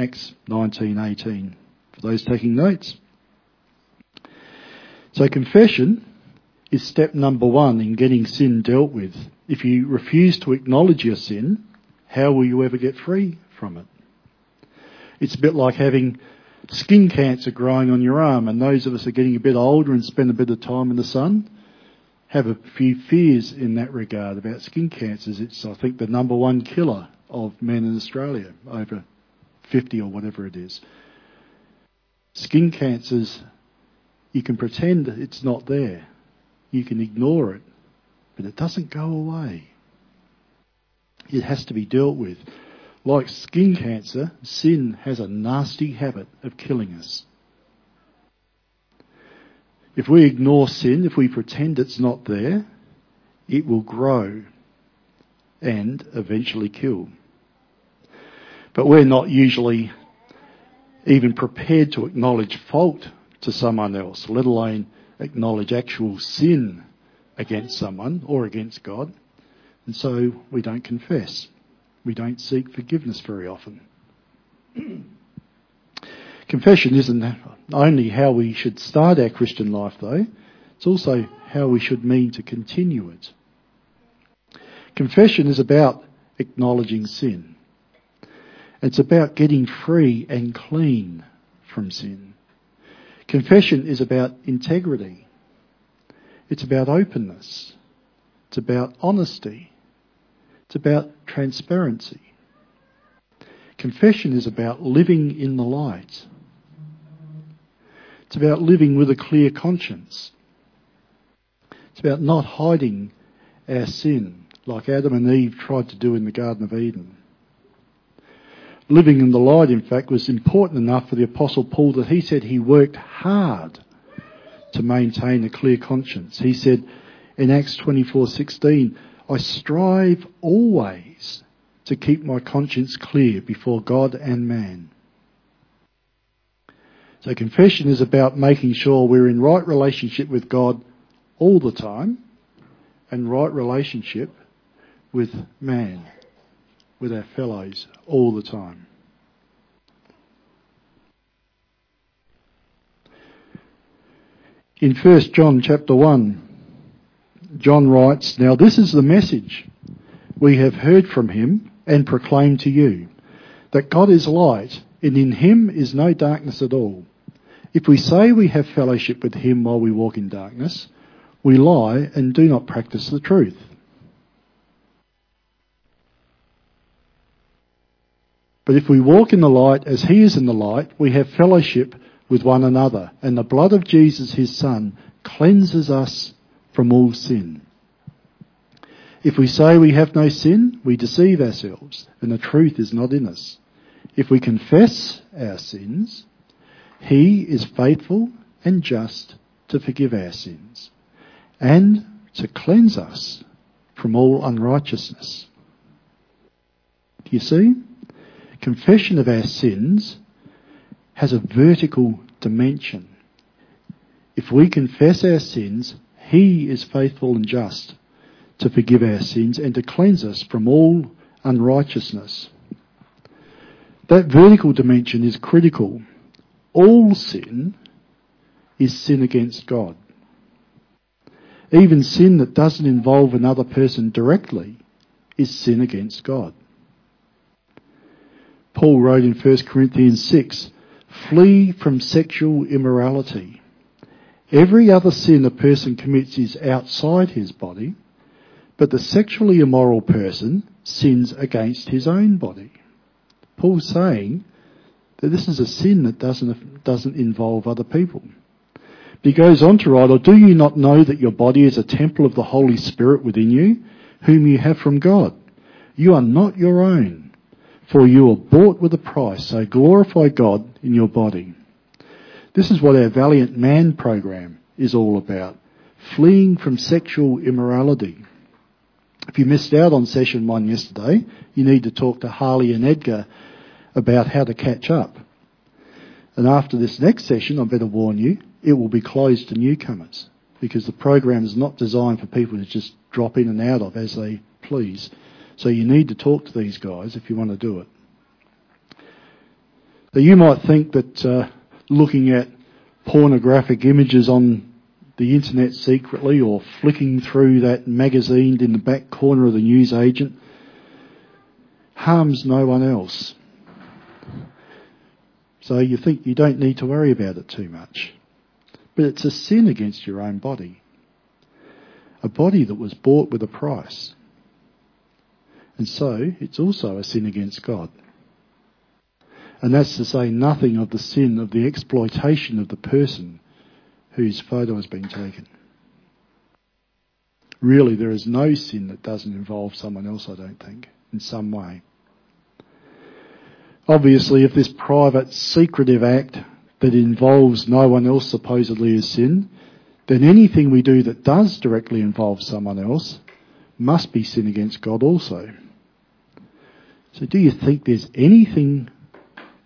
Acts 0.00 0.32
19:18 0.48 1.52
for 1.92 2.00
those 2.00 2.22
taking 2.22 2.54
notes. 2.54 2.96
So 5.12 5.28
confession 5.28 6.06
is 6.70 6.82
step 6.82 7.14
number 7.14 7.46
1 7.46 7.82
in 7.82 7.94
getting 7.96 8.24
sin 8.24 8.62
dealt 8.62 8.92
with. 8.92 9.14
If 9.46 9.62
you 9.66 9.86
refuse 9.86 10.38
to 10.38 10.54
acknowledge 10.54 11.04
your 11.04 11.16
sin, 11.16 11.64
how 12.06 12.32
will 12.32 12.46
you 12.46 12.64
ever 12.64 12.78
get 12.78 12.96
free 12.96 13.36
from 13.58 13.76
it? 13.76 13.86
It's 15.20 15.34
a 15.34 15.40
bit 15.40 15.54
like 15.54 15.74
having 15.74 16.18
skin 16.70 17.10
cancer 17.10 17.50
growing 17.50 17.90
on 17.90 18.00
your 18.00 18.22
arm 18.22 18.48
and 18.48 18.62
those 18.62 18.86
of 18.86 18.94
us 18.94 19.06
are 19.06 19.10
getting 19.10 19.36
a 19.36 19.40
bit 19.40 19.54
older 19.54 19.92
and 19.92 20.02
spend 20.02 20.30
a 20.30 20.34
bit 20.34 20.48
of 20.48 20.60
time 20.60 20.90
in 20.90 20.96
the 20.96 21.04
sun 21.04 21.50
have 22.28 22.46
a 22.46 22.54
few 22.76 22.94
fears 22.94 23.52
in 23.52 23.74
that 23.74 23.92
regard 23.92 24.38
about 24.38 24.62
skin 24.62 24.88
cancers. 24.88 25.40
It's, 25.40 25.66
I 25.66 25.74
think, 25.74 25.98
the 25.98 26.06
number 26.06 26.34
one 26.34 26.62
killer 26.62 27.08
of 27.28 27.60
men 27.60 27.84
in 27.84 27.96
Australia 27.96 28.54
over 28.66 29.04
50 29.70 30.00
or 30.00 30.10
whatever 30.10 30.46
it 30.46 30.56
is. 30.56 30.80
Skin 32.34 32.70
cancers, 32.70 33.42
you 34.32 34.42
can 34.42 34.56
pretend 34.56 35.08
it's 35.08 35.42
not 35.42 35.66
there. 35.66 36.06
You 36.70 36.84
can 36.84 37.00
ignore 37.00 37.54
it, 37.54 37.62
but 38.36 38.46
it 38.46 38.56
doesn't 38.56 38.90
go 38.90 39.06
away. 39.06 39.70
It 41.28 41.42
has 41.42 41.64
to 41.66 41.74
be 41.74 41.84
dealt 41.84 42.16
with. 42.16 42.38
Like 43.04 43.28
skin 43.28 43.76
cancer, 43.76 44.32
sin 44.42 44.98
has 45.02 45.20
a 45.20 45.28
nasty 45.28 45.92
habit 45.92 46.28
of 46.42 46.56
killing 46.56 46.94
us. 46.94 47.24
If 49.96 50.08
we 50.08 50.24
ignore 50.24 50.68
sin, 50.68 51.04
if 51.04 51.16
we 51.16 51.28
pretend 51.28 51.78
it's 51.78 51.98
not 51.98 52.24
there, 52.24 52.66
it 53.48 53.66
will 53.66 53.80
grow 53.80 54.44
and 55.60 56.06
eventually 56.14 56.68
kill. 56.68 57.08
But 58.74 58.86
we're 58.86 59.04
not 59.04 59.28
usually 59.28 59.90
even 61.06 61.32
prepared 61.32 61.92
to 61.92 62.06
acknowledge 62.06 62.56
fault 62.56 63.08
to 63.42 63.52
someone 63.52 63.96
else, 63.96 64.28
let 64.28 64.44
alone 64.44 64.86
acknowledge 65.18 65.72
actual 65.72 66.18
sin 66.18 66.84
against 67.36 67.78
someone 67.78 68.22
or 68.26 68.44
against 68.44 68.82
God. 68.82 69.12
And 69.86 69.96
so 69.96 70.32
we 70.50 70.62
don't 70.62 70.84
confess. 70.84 71.48
We 72.04 72.14
don't 72.14 72.40
seek 72.40 72.72
forgiveness 72.72 73.20
very 73.20 73.46
often. 73.46 73.80
Confession 76.48 76.94
isn't 76.94 77.36
only 77.72 78.08
how 78.08 78.32
we 78.32 78.52
should 78.52 78.78
start 78.78 79.18
our 79.18 79.30
Christian 79.30 79.72
life 79.72 79.94
though. 80.00 80.26
It's 80.76 80.86
also 80.86 81.28
how 81.46 81.68
we 81.68 81.80
should 81.80 82.04
mean 82.04 82.30
to 82.32 82.42
continue 82.42 83.10
it. 83.10 83.32
Confession 84.96 85.46
is 85.46 85.58
about 85.58 86.04
acknowledging 86.38 87.06
sin. 87.06 87.49
It's 88.82 88.98
about 88.98 89.34
getting 89.34 89.66
free 89.66 90.26
and 90.28 90.54
clean 90.54 91.24
from 91.72 91.90
sin. 91.90 92.34
Confession 93.28 93.86
is 93.86 94.00
about 94.00 94.32
integrity. 94.44 95.26
It's 96.48 96.62
about 96.62 96.88
openness. 96.88 97.74
It's 98.48 98.58
about 98.58 98.94
honesty. 99.00 99.70
It's 100.66 100.74
about 100.74 101.10
transparency. 101.26 102.20
Confession 103.76 104.36
is 104.36 104.46
about 104.46 104.82
living 104.82 105.38
in 105.38 105.56
the 105.56 105.64
light. 105.64 106.26
It's 108.26 108.36
about 108.36 108.62
living 108.62 108.96
with 108.96 109.10
a 109.10 109.16
clear 109.16 109.50
conscience. 109.50 110.32
It's 111.90 112.00
about 112.00 112.20
not 112.20 112.44
hiding 112.44 113.12
our 113.68 113.86
sin 113.86 114.46
like 114.66 114.88
Adam 114.88 115.12
and 115.14 115.30
Eve 115.30 115.56
tried 115.58 115.88
to 115.90 115.96
do 115.96 116.14
in 116.14 116.24
the 116.24 116.32
Garden 116.32 116.64
of 116.64 116.72
Eden. 116.72 117.16
Living 118.90 119.20
in 119.20 119.30
the 119.30 119.38
light, 119.38 119.70
in 119.70 119.82
fact, 119.82 120.10
was 120.10 120.28
important 120.28 120.76
enough 120.76 121.08
for 121.08 121.14
the 121.14 121.22
Apostle 121.22 121.62
Paul 121.64 121.92
that 121.92 122.08
he 122.08 122.20
said 122.20 122.42
he 122.42 122.58
worked 122.58 122.96
hard 122.96 123.78
to 124.72 124.82
maintain 124.82 125.44
a 125.44 125.48
clear 125.48 125.76
conscience. 125.76 126.40
He 126.40 126.52
said 126.52 126.82
in 127.36 127.52
Acts 127.52 127.76
24:16, 127.76 128.96
"I 129.28 129.36
strive 129.36 130.26
always 130.40 131.44
to 131.84 131.94
keep 131.94 132.24
my 132.24 132.40
conscience 132.40 132.96
clear 132.96 133.40
before 133.40 133.80
God 133.80 134.16
and 134.16 134.48
man." 134.48 134.88
So 137.20 137.32
confession 137.34 137.88
is 137.88 138.00
about 138.00 138.36
making 138.36 138.72
sure 138.72 139.06
we're 139.06 139.28
in 139.28 139.40
right 139.40 139.64
relationship 139.66 140.28
with 140.28 140.48
God 140.48 140.80
all 141.38 141.60
the 141.60 141.70
time 141.70 142.18
and 143.08 143.30
right 143.30 143.52
relationship 143.52 144.30
with 145.12 145.32
man, 145.60 146.02
with 147.00 147.12
our 147.12 147.24
fellows 147.34 147.86
all 148.06 148.32
the 148.32 148.42
time. 148.42 148.86
In 154.80 154.94
1 154.94 155.20
John 155.32 155.60
chapter 155.60 155.94
1, 155.94 156.48
John 157.58 157.88
writes, 157.88 158.38
Now 158.38 158.54
this 158.54 158.78
is 158.78 158.92
the 158.92 159.02
message 159.02 159.66
we 160.38 160.58
have 160.58 160.74
heard 160.74 161.08
from 161.08 161.28
him 161.28 161.70
and 161.86 162.06
proclaim 162.06 162.56
to 162.58 162.70
you, 162.70 163.08
that 163.72 163.90
God 163.90 164.08
is 164.08 164.26
light, 164.26 164.82
and 165.02 165.16
in 165.16 165.32
him 165.32 165.68
is 165.68 165.94
no 165.94 166.14
darkness 166.14 166.62
at 166.62 166.72
all. 166.72 167.04
If 167.72 167.88
we 167.88 167.96
say 167.96 168.32
we 168.32 168.48
have 168.48 168.66
fellowship 168.68 169.22
with 169.22 169.34
him 169.34 169.64
while 169.64 169.80
we 169.80 169.90
walk 169.90 170.16
in 170.16 170.28
darkness, 170.28 170.88
we 171.42 171.56
lie 171.56 172.10
and 172.14 172.34
do 172.34 172.44
not 172.44 172.66
practice 172.66 173.08
the 173.08 173.20
truth. 173.20 173.56
But 178.70 178.76
if 178.76 178.88
we 178.88 179.00
walk 179.00 179.32
in 179.32 179.40
the 179.40 179.50
light 179.50 179.84
as 179.88 180.04
he 180.04 180.22
is 180.22 180.36
in 180.36 180.46
the 180.46 180.54
light, 180.54 180.92
we 180.96 181.10
have 181.10 181.28
fellowship 181.30 181.92
with 182.28 182.44
one 182.44 182.62
another, 182.62 183.10
and 183.20 183.36
the 183.36 183.42
blood 183.42 183.72
of 183.72 183.82
Jesus 183.82 184.34
his 184.34 184.56
Son 184.56 184.96
cleanses 185.24 185.90
us 185.90 186.34
from 186.72 186.92
all 186.92 187.12
sin. 187.12 187.62
If 189.24 189.36
we 189.38 189.48
say 189.48 189.76
we 189.76 189.90
have 189.94 190.14
no 190.14 190.28
sin, 190.28 190.80
we 190.84 190.96
deceive 190.96 191.40
ourselves, 191.40 192.06
and 192.20 192.30
the 192.30 192.38
truth 192.38 192.78
is 192.78 192.92
not 192.92 193.12
in 193.12 193.26
us. 193.26 193.58
If 194.14 194.30
we 194.30 194.38
confess 194.38 195.20
our 195.36 195.58
sins, 195.58 196.26
he 197.00 197.40
is 197.42 197.64
faithful 197.64 198.30
and 198.64 198.84
just 198.84 199.34
to 199.66 199.80
forgive 199.80 200.14
our 200.14 200.30
sins 200.30 200.92
and 201.58 202.06
to 202.34 202.46
cleanse 202.46 202.96
us 202.96 203.42
from 203.96 204.14
all 204.14 204.44
unrighteousness. 204.44 205.48
Do 207.24 207.30
you 207.32 207.40
see? 207.40 207.74
Confession 208.60 209.18
of 209.18 209.28
our 209.28 209.46
sins 209.46 210.18
has 211.14 211.32
a 211.32 211.38
vertical 211.38 212.20
dimension. 212.40 213.08
If 214.36 214.52
we 214.52 214.68
confess 214.68 215.24
our 215.24 215.38
sins, 215.38 215.96
He 216.28 216.68
is 216.68 216.84
faithful 216.84 217.34
and 217.34 217.46
just 217.46 217.94
to 218.58 218.68
forgive 218.68 219.02
our 219.02 219.20
sins 219.20 219.58
and 219.58 219.74
to 219.74 219.82
cleanse 219.82 220.24
us 220.24 220.42
from 220.42 220.68
all 220.68 221.10
unrighteousness. 221.44 222.50
That 224.08 224.26
vertical 224.26 224.72
dimension 224.72 225.24
is 225.24 225.36
critical. 225.36 226.02
All 226.72 227.14
sin 227.14 227.74
is 228.78 228.98
sin 228.98 229.22
against 229.22 229.66
God. 229.66 229.96
Even 231.72 232.02
sin 232.02 232.38
that 232.38 232.54
doesn't 232.54 232.86
involve 232.86 233.32
another 233.32 233.64
person 233.64 234.10
directly 234.10 234.76
is 235.38 235.56
sin 235.56 235.80
against 235.80 236.24
God. 236.24 236.52
Paul 238.80 239.02
wrote 239.02 239.24
in 239.24 239.34
1 239.34 239.56
Corinthians 239.66 240.24
6, 240.24 240.70
flee 241.28 241.70
from 241.70 242.00
sexual 242.00 242.64
immorality. 242.64 243.60
Every 244.50 244.90
other 244.90 245.10
sin 245.10 245.44
a 245.44 245.50
person 245.50 245.96
commits 245.96 246.38
is 246.38 246.56
outside 246.56 247.28
his 247.28 247.52
body, 247.52 247.94
but 248.78 248.88
the 248.88 248.98
sexually 248.98 249.60
immoral 249.60 250.00
person 250.00 250.66
sins 250.82 251.32
against 251.32 251.90
his 251.90 252.08
own 252.08 252.38
body. 252.38 252.72
Paul's 253.58 253.86
saying 253.86 254.46
that 255.18 255.28
this 255.28 255.46
is 255.46 255.60
a 255.60 255.66
sin 255.66 256.04
that 256.04 256.18
doesn't, 256.18 256.82
doesn't 256.82 257.16
involve 257.16 257.66
other 257.66 257.84
people. 257.84 258.22
He 259.22 259.34
goes 259.34 259.62
on 259.62 259.76
to 259.76 259.90
write, 259.90 260.08
Or 260.08 260.18
do 260.18 260.34
you 260.34 260.54
not 260.54 260.78
know 260.78 261.04
that 261.04 261.20
your 261.20 261.32
body 261.32 261.64
is 261.64 261.76
a 261.76 261.82
temple 261.82 262.24
of 262.24 262.34
the 262.34 262.44
Holy 262.44 262.78
Spirit 262.78 263.26
within 263.26 263.50
you, 263.50 263.84
whom 264.22 264.46
you 264.46 264.56
have 264.56 264.78
from 264.78 265.00
God? 265.00 265.34
You 265.96 266.14
are 266.14 266.22
not 266.22 266.56
your 266.56 266.80
own, 266.80 267.29
for 267.90 268.06
you 268.06 268.26
were 268.26 268.36
bought 268.36 268.80
with 268.80 268.94
a 268.94 268.98
price, 268.98 269.46
so 269.46 269.66
glorify 269.66 270.28
God 270.28 270.78
in 270.82 270.94
your 270.94 271.08
body. 271.08 271.54
This 272.54 272.70
is 272.70 272.80
what 272.80 272.96
our 272.96 273.08
Valiant 273.08 273.56
Man 273.56 273.96
program 273.96 274.60
is 274.78 274.94
all 274.94 275.18
about. 275.18 275.56
Fleeing 276.16 276.56
from 276.56 276.78
sexual 276.78 277.38
immorality. 277.38 278.24
If 279.28 279.38
you 279.38 279.44
missed 279.44 279.74
out 279.74 279.92
on 279.92 280.06
session 280.06 280.46
one 280.46 280.68
yesterday, 280.68 281.24
you 281.54 281.64
need 281.64 281.82
to 281.82 281.90
talk 281.90 282.20
to 282.20 282.28
Harley 282.28 282.72
and 282.72 282.84
Edgar 282.84 283.26
about 283.94 284.28
how 284.28 284.44
to 284.44 284.54
catch 284.54 284.90
up. 284.90 285.16
And 286.36 286.48
after 286.48 286.78
this 286.78 286.98
next 287.00 287.26
session, 287.26 287.58
I 287.58 287.64
better 287.64 287.86
warn 287.86 288.18
you, 288.18 288.38
it 288.62 288.72
will 288.72 288.88
be 288.88 289.00
closed 289.00 289.48
to 289.48 289.54
newcomers 289.54 290.30
because 290.60 290.86
the 290.86 290.92
program 290.92 291.44
is 291.44 291.56
not 291.56 291.76
designed 291.76 292.20
for 292.20 292.26
people 292.26 292.58
to 292.58 292.64
just 292.64 292.94
drop 293.10 293.36
in 293.36 293.48
and 293.48 293.60
out 293.60 293.82
of 293.82 293.96
as 293.96 294.14
they 294.14 294.40
please. 294.62 295.10
So 295.60 295.68
you 295.68 295.84
need 295.84 296.08
to 296.08 296.14
talk 296.14 296.46
to 296.46 296.58
these 296.58 296.78
guys 296.78 297.16
if 297.16 297.28
you 297.28 297.36
want 297.36 297.50
to 297.50 297.56
do 297.58 297.80
it. 297.80 297.88
So 300.14 300.20
you 300.20 300.34
might 300.34 300.62
think 300.62 300.92
that 300.92 301.22
uh, 301.22 301.50
looking 301.90 302.30
at 302.30 302.48
pornographic 303.04 303.84
images 303.84 304.30
on 304.30 304.72
the 305.18 305.34
internet 305.34 305.74
secretly 305.74 306.40
or 306.40 306.62
flicking 306.80 307.20
through 307.20 307.60
that 307.60 307.86
magazine 307.86 308.62
in 308.62 308.72
the 308.72 308.78
back 308.78 309.10
corner 309.10 309.46
of 309.46 309.52
the 309.52 309.60
newsagent 309.60 310.32
harms 311.94 312.46
no 312.46 312.64
one 312.64 312.82
else. 312.82 313.34
So 315.60 315.78
you 315.78 315.98
think 315.98 316.24
you 316.24 316.34
don't 316.34 316.58
need 316.58 316.78
to 316.78 316.86
worry 316.86 317.10
about 317.10 317.36
it 317.36 317.48
too 317.48 317.68
much. 317.68 318.14
But 318.94 319.04
it's 319.04 319.26
a 319.26 319.30
sin 319.30 319.68
against 319.68 320.06
your 320.06 320.22
own 320.22 320.38
body. 320.38 320.80
A 322.22 322.30
body 322.30 322.64
that 322.64 322.76
was 322.76 322.94
bought 322.94 323.28
with 323.28 323.42
a 323.42 323.46
price. 323.46 324.14
And 325.80 325.88
so 325.88 326.34
it's 326.40 326.58
also 326.58 326.98
a 326.98 327.02
sin 327.02 327.24
against 327.24 327.62
God. 327.62 327.88
And 329.62 329.72
that's 329.72 329.96
to 329.96 330.04
say 330.04 330.28
nothing 330.28 330.76
of 330.76 330.90
the 330.90 330.98
sin 330.98 331.38
of 331.38 331.52
the 331.52 331.66
exploitation 331.66 332.58
of 332.58 332.68
the 332.68 332.76
person 332.76 333.40
whose 334.10 334.40
photo 334.40 334.76
has 334.76 334.86
been 334.86 335.08
taken. 335.08 335.46
Really, 337.62 337.94
there 337.94 338.10
is 338.10 338.26
no 338.26 338.52
sin 338.52 338.88
that 338.88 339.02
doesn't 339.02 339.32
involve 339.32 339.74
someone 339.74 340.06
else, 340.06 340.28
I 340.28 340.34
don't 340.34 340.62
think, 340.62 340.90
in 341.14 341.20
some 341.20 341.50
way. 341.50 341.80
Obviously, 343.88 344.44
if 344.44 344.52
this 344.52 344.68
private, 344.68 345.32
secretive 345.32 346.02
act 346.02 346.36
that 346.80 346.92
involves 346.92 347.66
no 347.66 347.88
one 347.88 348.06
else 348.06 348.28
supposedly 348.28 348.96
is 348.96 349.08
sin, 349.08 349.48
then 350.08 350.24
anything 350.24 350.70
we 350.70 350.82
do 350.82 351.02
that 351.04 351.24
does 351.24 351.58
directly 351.58 352.02
involve 352.02 352.42
someone 352.42 352.78
else 352.78 353.18
must 353.78 354.12
be 354.12 354.22
sin 354.22 354.46
against 354.46 354.82
God 354.82 355.02
also. 355.02 355.50
So 357.12 357.26
do 357.26 357.38
you 357.38 357.50
think 357.50 357.84
there's 357.84 358.08
anything 358.14 358.88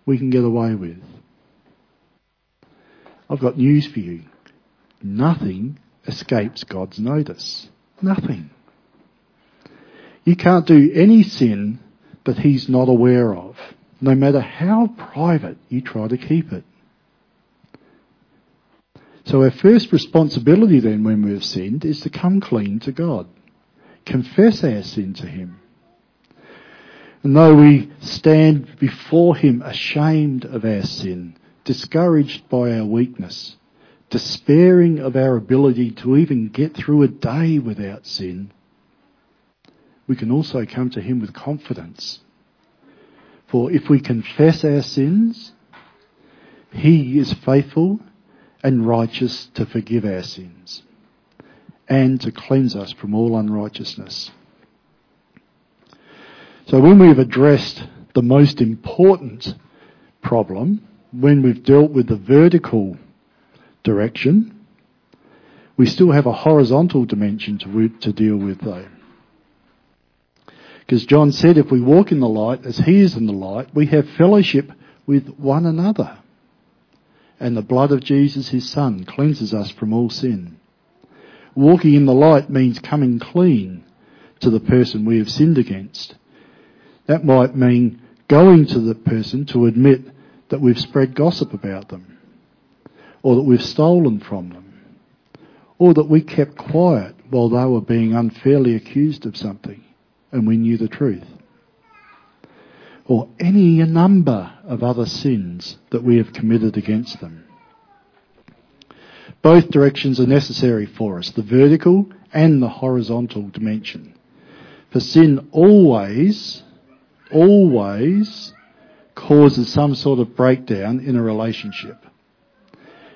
we 0.05 0.17
can 0.17 0.29
get 0.29 0.43
away 0.43 0.75
with? 0.75 1.01
I've 3.29 3.39
got 3.39 3.57
news 3.57 3.87
for 3.87 3.99
you. 3.99 4.23
Nothing 5.01 5.79
escapes 6.07 6.63
God's 6.63 6.99
notice. 6.99 7.69
Nothing. 8.01 8.49
You 10.23 10.35
can't 10.35 10.65
do 10.65 10.91
any 10.93 11.23
sin 11.23 11.79
that 12.25 12.39
He's 12.39 12.67
not 12.67 12.89
aware 12.89 13.33
of, 13.33 13.55
no 14.01 14.15
matter 14.15 14.39
how 14.39 14.87
private 14.97 15.57
you 15.69 15.81
try 15.81 16.07
to 16.07 16.17
keep 16.17 16.51
it. 16.51 16.63
So 19.25 19.43
our 19.43 19.51
first 19.51 19.91
responsibility 19.91 20.79
then 20.79 21.03
when 21.03 21.23
we've 21.23 21.43
sinned 21.43 21.83
is 21.85 22.01
to 22.01 22.09
come 22.09 22.41
clean 22.41 22.79
to 22.81 22.91
God. 22.91 23.27
Confess 24.05 24.63
our 24.63 24.83
sin 24.83 25.13
to 25.15 25.27
Him. 25.27 25.59
And 27.25 27.35
though 27.35 27.55
we 27.55 27.91
stand 28.01 28.77
before 28.77 29.35
Him 29.35 29.63
ashamed 29.63 30.45
of 30.45 30.63
our 30.63 30.83
sin, 30.83 31.35
discouraged 31.63 32.47
by 32.49 32.77
our 32.77 32.85
weakness, 32.85 33.55
despairing 34.11 34.99
of 34.99 35.15
our 35.15 35.35
ability 35.35 35.89
to 35.89 36.17
even 36.17 36.49
get 36.49 36.75
through 36.75 37.01
a 37.01 37.07
day 37.07 37.57
without 37.57 38.05
sin, 38.05 38.51
we 40.05 40.15
can 40.15 40.29
also 40.29 40.67
come 40.67 40.91
to 40.91 41.01
Him 41.01 41.19
with 41.19 41.33
confidence. 41.33 42.19
For 43.47 43.71
if 43.71 43.89
we 43.89 43.99
confess 43.99 44.63
our 44.63 44.83
sins, 44.83 45.53
He 46.71 47.17
is 47.17 47.33
faithful 47.33 48.01
and 48.63 48.85
righteous 48.85 49.47
to 49.55 49.65
forgive 49.65 50.05
our 50.05 50.21
sins 50.21 50.83
and 51.87 52.21
to 52.21 52.31
cleanse 52.31 52.75
us 52.75 52.91
from 52.91 53.15
all 53.15 53.35
unrighteousness. 53.35 54.29
So 56.67 56.79
when 56.79 56.97
we've 56.97 57.19
addressed 57.19 57.83
the 58.15 58.23
most 58.23 58.59
important 58.59 59.53
problem, 60.23 60.87
when 61.11 61.43
we've 61.43 61.63
dealt 61.63 61.91
with 61.91 62.07
the 62.07 62.15
vertical 62.15 62.97
direction, 63.83 64.65
we 65.77 65.85
still 65.85 66.11
have 66.11 66.25
a 66.25 66.31
horizontal 66.31 67.05
dimension 67.05 67.59
to, 67.59 67.89
to 67.99 68.11
deal 68.11 68.37
with 68.37 68.61
though. 68.61 68.87
Because 70.79 71.05
John 71.05 71.31
said 71.31 71.57
if 71.57 71.69
we 71.69 71.81
walk 71.81 72.11
in 72.11 72.19
the 72.19 72.27
light 72.27 72.65
as 72.65 72.79
he 72.79 72.99
is 72.99 73.15
in 73.15 73.27
the 73.27 73.33
light, 73.33 73.73
we 73.75 73.85
have 73.87 74.09
fellowship 74.17 74.71
with 75.05 75.27
one 75.37 75.65
another. 75.67 76.17
And 77.39 77.55
the 77.55 77.61
blood 77.61 77.91
of 77.91 78.03
Jesus, 78.03 78.49
his 78.49 78.67
son, 78.69 79.03
cleanses 79.03 79.53
us 79.53 79.69
from 79.69 79.93
all 79.93 80.09
sin. 80.09 80.57
Walking 81.53 81.93
in 81.93 82.05
the 82.05 82.13
light 82.13 82.49
means 82.49 82.79
coming 82.79 83.19
clean 83.19 83.83
to 84.39 84.49
the 84.49 84.59
person 84.59 85.05
we 85.05 85.17
have 85.19 85.29
sinned 85.29 85.57
against. 85.57 86.15
That 87.07 87.25
might 87.25 87.55
mean 87.55 88.01
going 88.27 88.65
to 88.67 88.79
the 88.79 88.95
person 88.95 89.45
to 89.47 89.65
admit 89.65 90.01
that 90.49 90.61
we've 90.61 90.79
spread 90.79 91.15
gossip 91.15 91.53
about 91.53 91.89
them, 91.89 92.17
or 93.23 93.35
that 93.35 93.43
we've 93.43 93.63
stolen 93.63 94.19
from 94.19 94.49
them, 94.49 94.73
or 95.77 95.93
that 95.93 96.09
we 96.09 96.21
kept 96.21 96.57
quiet 96.57 97.15
while 97.29 97.49
they 97.49 97.65
were 97.65 97.81
being 97.81 98.13
unfairly 98.13 98.75
accused 98.75 99.25
of 99.25 99.37
something 99.37 99.83
and 100.31 100.45
we 100.45 100.57
knew 100.57 100.77
the 100.77 100.87
truth. 100.87 101.23
Or 103.05 103.29
any 103.39 103.81
number 103.83 104.51
of 104.63 104.83
other 104.83 105.05
sins 105.05 105.77
that 105.91 106.03
we 106.03 106.17
have 106.17 106.33
committed 106.33 106.75
against 106.75 107.21
them. 107.21 107.45
Both 109.41 109.69
directions 109.69 110.19
are 110.19 110.27
necessary 110.27 110.87
for 110.87 111.19
us, 111.19 111.29
the 111.29 111.43
vertical 111.43 112.09
and 112.33 112.61
the 112.61 112.69
horizontal 112.69 113.47
dimension. 113.49 114.15
For 114.91 114.99
sin 114.99 115.47
always, 115.51 116.63
always 117.35 118.53
causes 119.13 119.71
some 119.71 119.93
sort 119.93 120.19
of 120.19 120.35
breakdown 120.35 121.01
in 121.01 121.15
a 121.17 121.21
relationship. 121.21 121.97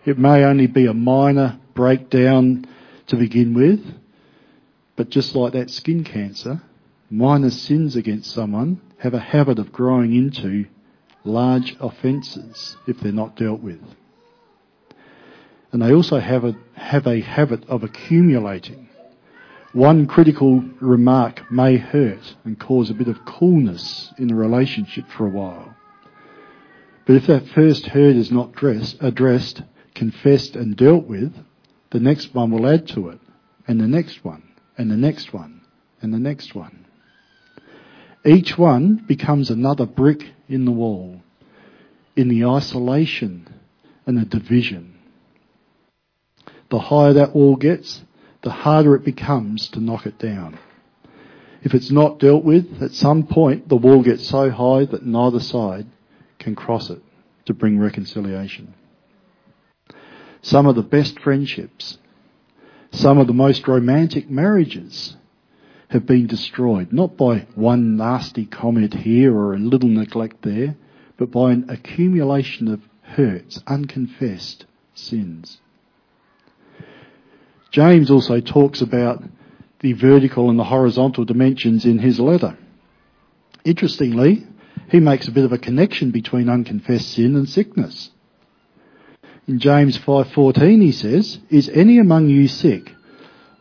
It 0.06 0.18
may 0.18 0.44
only 0.44 0.68
be 0.68 0.86
a 0.86 0.94
minor 0.94 1.60
breakdown 1.74 2.66
to 3.08 3.16
begin 3.16 3.54
with, 3.54 3.80
but 4.98 5.10
just 5.10 5.36
like 5.36 5.54
that 5.54 5.70
skin 5.70 6.04
cancer, 6.04 6.62
minor 7.10 7.50
sins 7.50 7.96
against 7.96 8.32
someone 8.32 8.82
have 9.00 9.14
a 9.14 9.20
habit 9.20 9.58
of 9.58 9.72
growing 9.72 10.14
into 10.14 10.66
large 11.24 11.78
offences 11.80 12.76
if 12.88 13.00
they're 13.00 13.12
not 13.14 13.38
dealt 13.38 13.62
with. 13.62 13.82
And 15.72 15.82
they 15.82 15.94
also 15.94 16.20
have 16.20 16.44
a, 16.44 16.58
have 16.74 17.08
a 17.08 17.22
habit 17.22 17.64
of 17.70 17.84
accumulating. 17.84 18.89
One 19.74 20.08
critical 20.08 20.64
remark 20.80 21.52
may 21.52 21.78
hurt 21.78 22.36
and 22.44 22.60
cause 22.60 22.90
a 22.90 22.96
bit 22.96 23.08
of 23.08 23.24
coolness 23.26 24.12
in 24.18 24.28
the 24.28 24.36
relationship 24.36 25.06
for 25.10 25.28
a 25.28 25.30
while. 25.30 25.76
But 27.06 27.16
if 27.16 27.28
that 27.28 27.48
first 27.48 27.86
hurt 27.88 28.16
is 28.16 28.32
not 28.32 28.54
dressed, 28.54 28.98
addressed, 29.00 29.62
confessed 29.94 30.56
and 30.56 30.76
dealt 30.76 31.06
with, 31.06 31.34
the 31.92 32.00
next 32.00 32.34
one 32.34 32.50
will 32.50 32.68
add 32.68 32.88
to 32.90 33.10
it, 33.10 33.20
and 33.68 33.80
the 33.80 33.88
next 33.88 34.26
one, 34.26 34.44
and 34.78 34.90
the 34.90 34.98
next 34.98 35.34
one, 35.34 35.62
and 36.02 36.12
the 36.14 36.20
next 36.20 36.56
one. 36.56 36.86
Each 38.26 38.58
one 38.58 39.04
becomes 39.08 39.52
another 39.52 39.86
brick 39.86 40.30
in 40.48 40.66
the 40.66 40.72
wall, 40.72 41.22
in 42.16 42.28
the 42.28 42.46
isolation 42.46 43.48
and 44.08 44.18
the 44.18 44.26
division 44.26 45.00
the 46.70 46.80
higher 46.80 47.14
that 47.14 47.36
wall 47.36 47.56
gets, 47.56 48.04
the 48.42 48.52
harder 48.52 48.96
it 48.96 49.04
becomes 49.04 49.68
to 49.70 49.80
knock 49.80 50.06
it 50.06 50.18
down. 50.18 50.58
If 51.62 51.74
it's 51.74 51.92
not 51.92 52.20
dealt 52.20 52.44
with, 52.44 52.82
at 52.82 52.94
some 52.94 53.28
point 53.28 53.68
the 53.68 53.76
wall 53.76 54.02
gets 54.02 54.28
so 54.28 54.50
high 54.50 54.86
that 54.86 55.06
neither 55.06 55.40
side 55.40 55.88
can 56.38 56.56
cross 56.56 56.90
it 56.90 57.02
to 57.46 57.54
bring 57.54 57.80
reconciliation. 57.80 58.74
Some 60.42 60.68
of 60.68 60.76
the 60.76 60.84
best 60.84 61.20
friendships, 61.20 61.98
some 62.92 63.18
of 63.18 63.28
the 63.28 63.34
most 63.34 63.68
romantic 63.68 64.30
marriages 64.30 65.18
have 65.90 66.06
been 66.06 66.28
destroyed, 66.28 66.94
not 66.94 67.18
by 67.18 67.48
one 67.56 67.98
nasty 67.98 68.46
comment 68.46 68.94
here 68.94 69.36
or 69.36 69.54
a 69.54 69.60
little 69.60 69.90
neglect 69.90 70.44
there, 70.44 70.78
but 71.18 71.32
by 71.32 71.52
an 71.52 71.66
accumulation 71.68 72.68
of 72.68 72.82
hurts, 73.02 73.62
unconfessed 73.68 74.66
sins. 74.94 75.60
James 77.72 78.10
also 78.10 78.40
talks 78.40 78.82
about 78.82 79.24
the 79.82 79.94
vertical 79.94 80.50
and 80.50 80.60
the 80.60 80.64
horizontal 80.64 81.24
dimensions 81.24 81.86
in 81.86 82.00
his 82.00 82.20
letter. 82.20 82.58
Interestingly, 83.64 84.46
he 84.90 85.00
makes 85.00 85.28
a 85.28 85.32
bit 85.32 85.46
of 85.46 85.52
a 85.52 85.58
connection 85.58 86.12
between 86.12 86.50
unconfessed 86.50 87.12
sin 87.12 87.36
and 87.36 87.48
sickness. 87.48 88.10
In 89.48 89.60
James 89.60 89.98
5:14 89.98 90.82
he 90.82 90.92
says, 90.92 91.40
"Is 91.50 91.70
any 91.70 91.98
among 92.00 92.30
you 92.30 92.48
sick? 92.48 92.96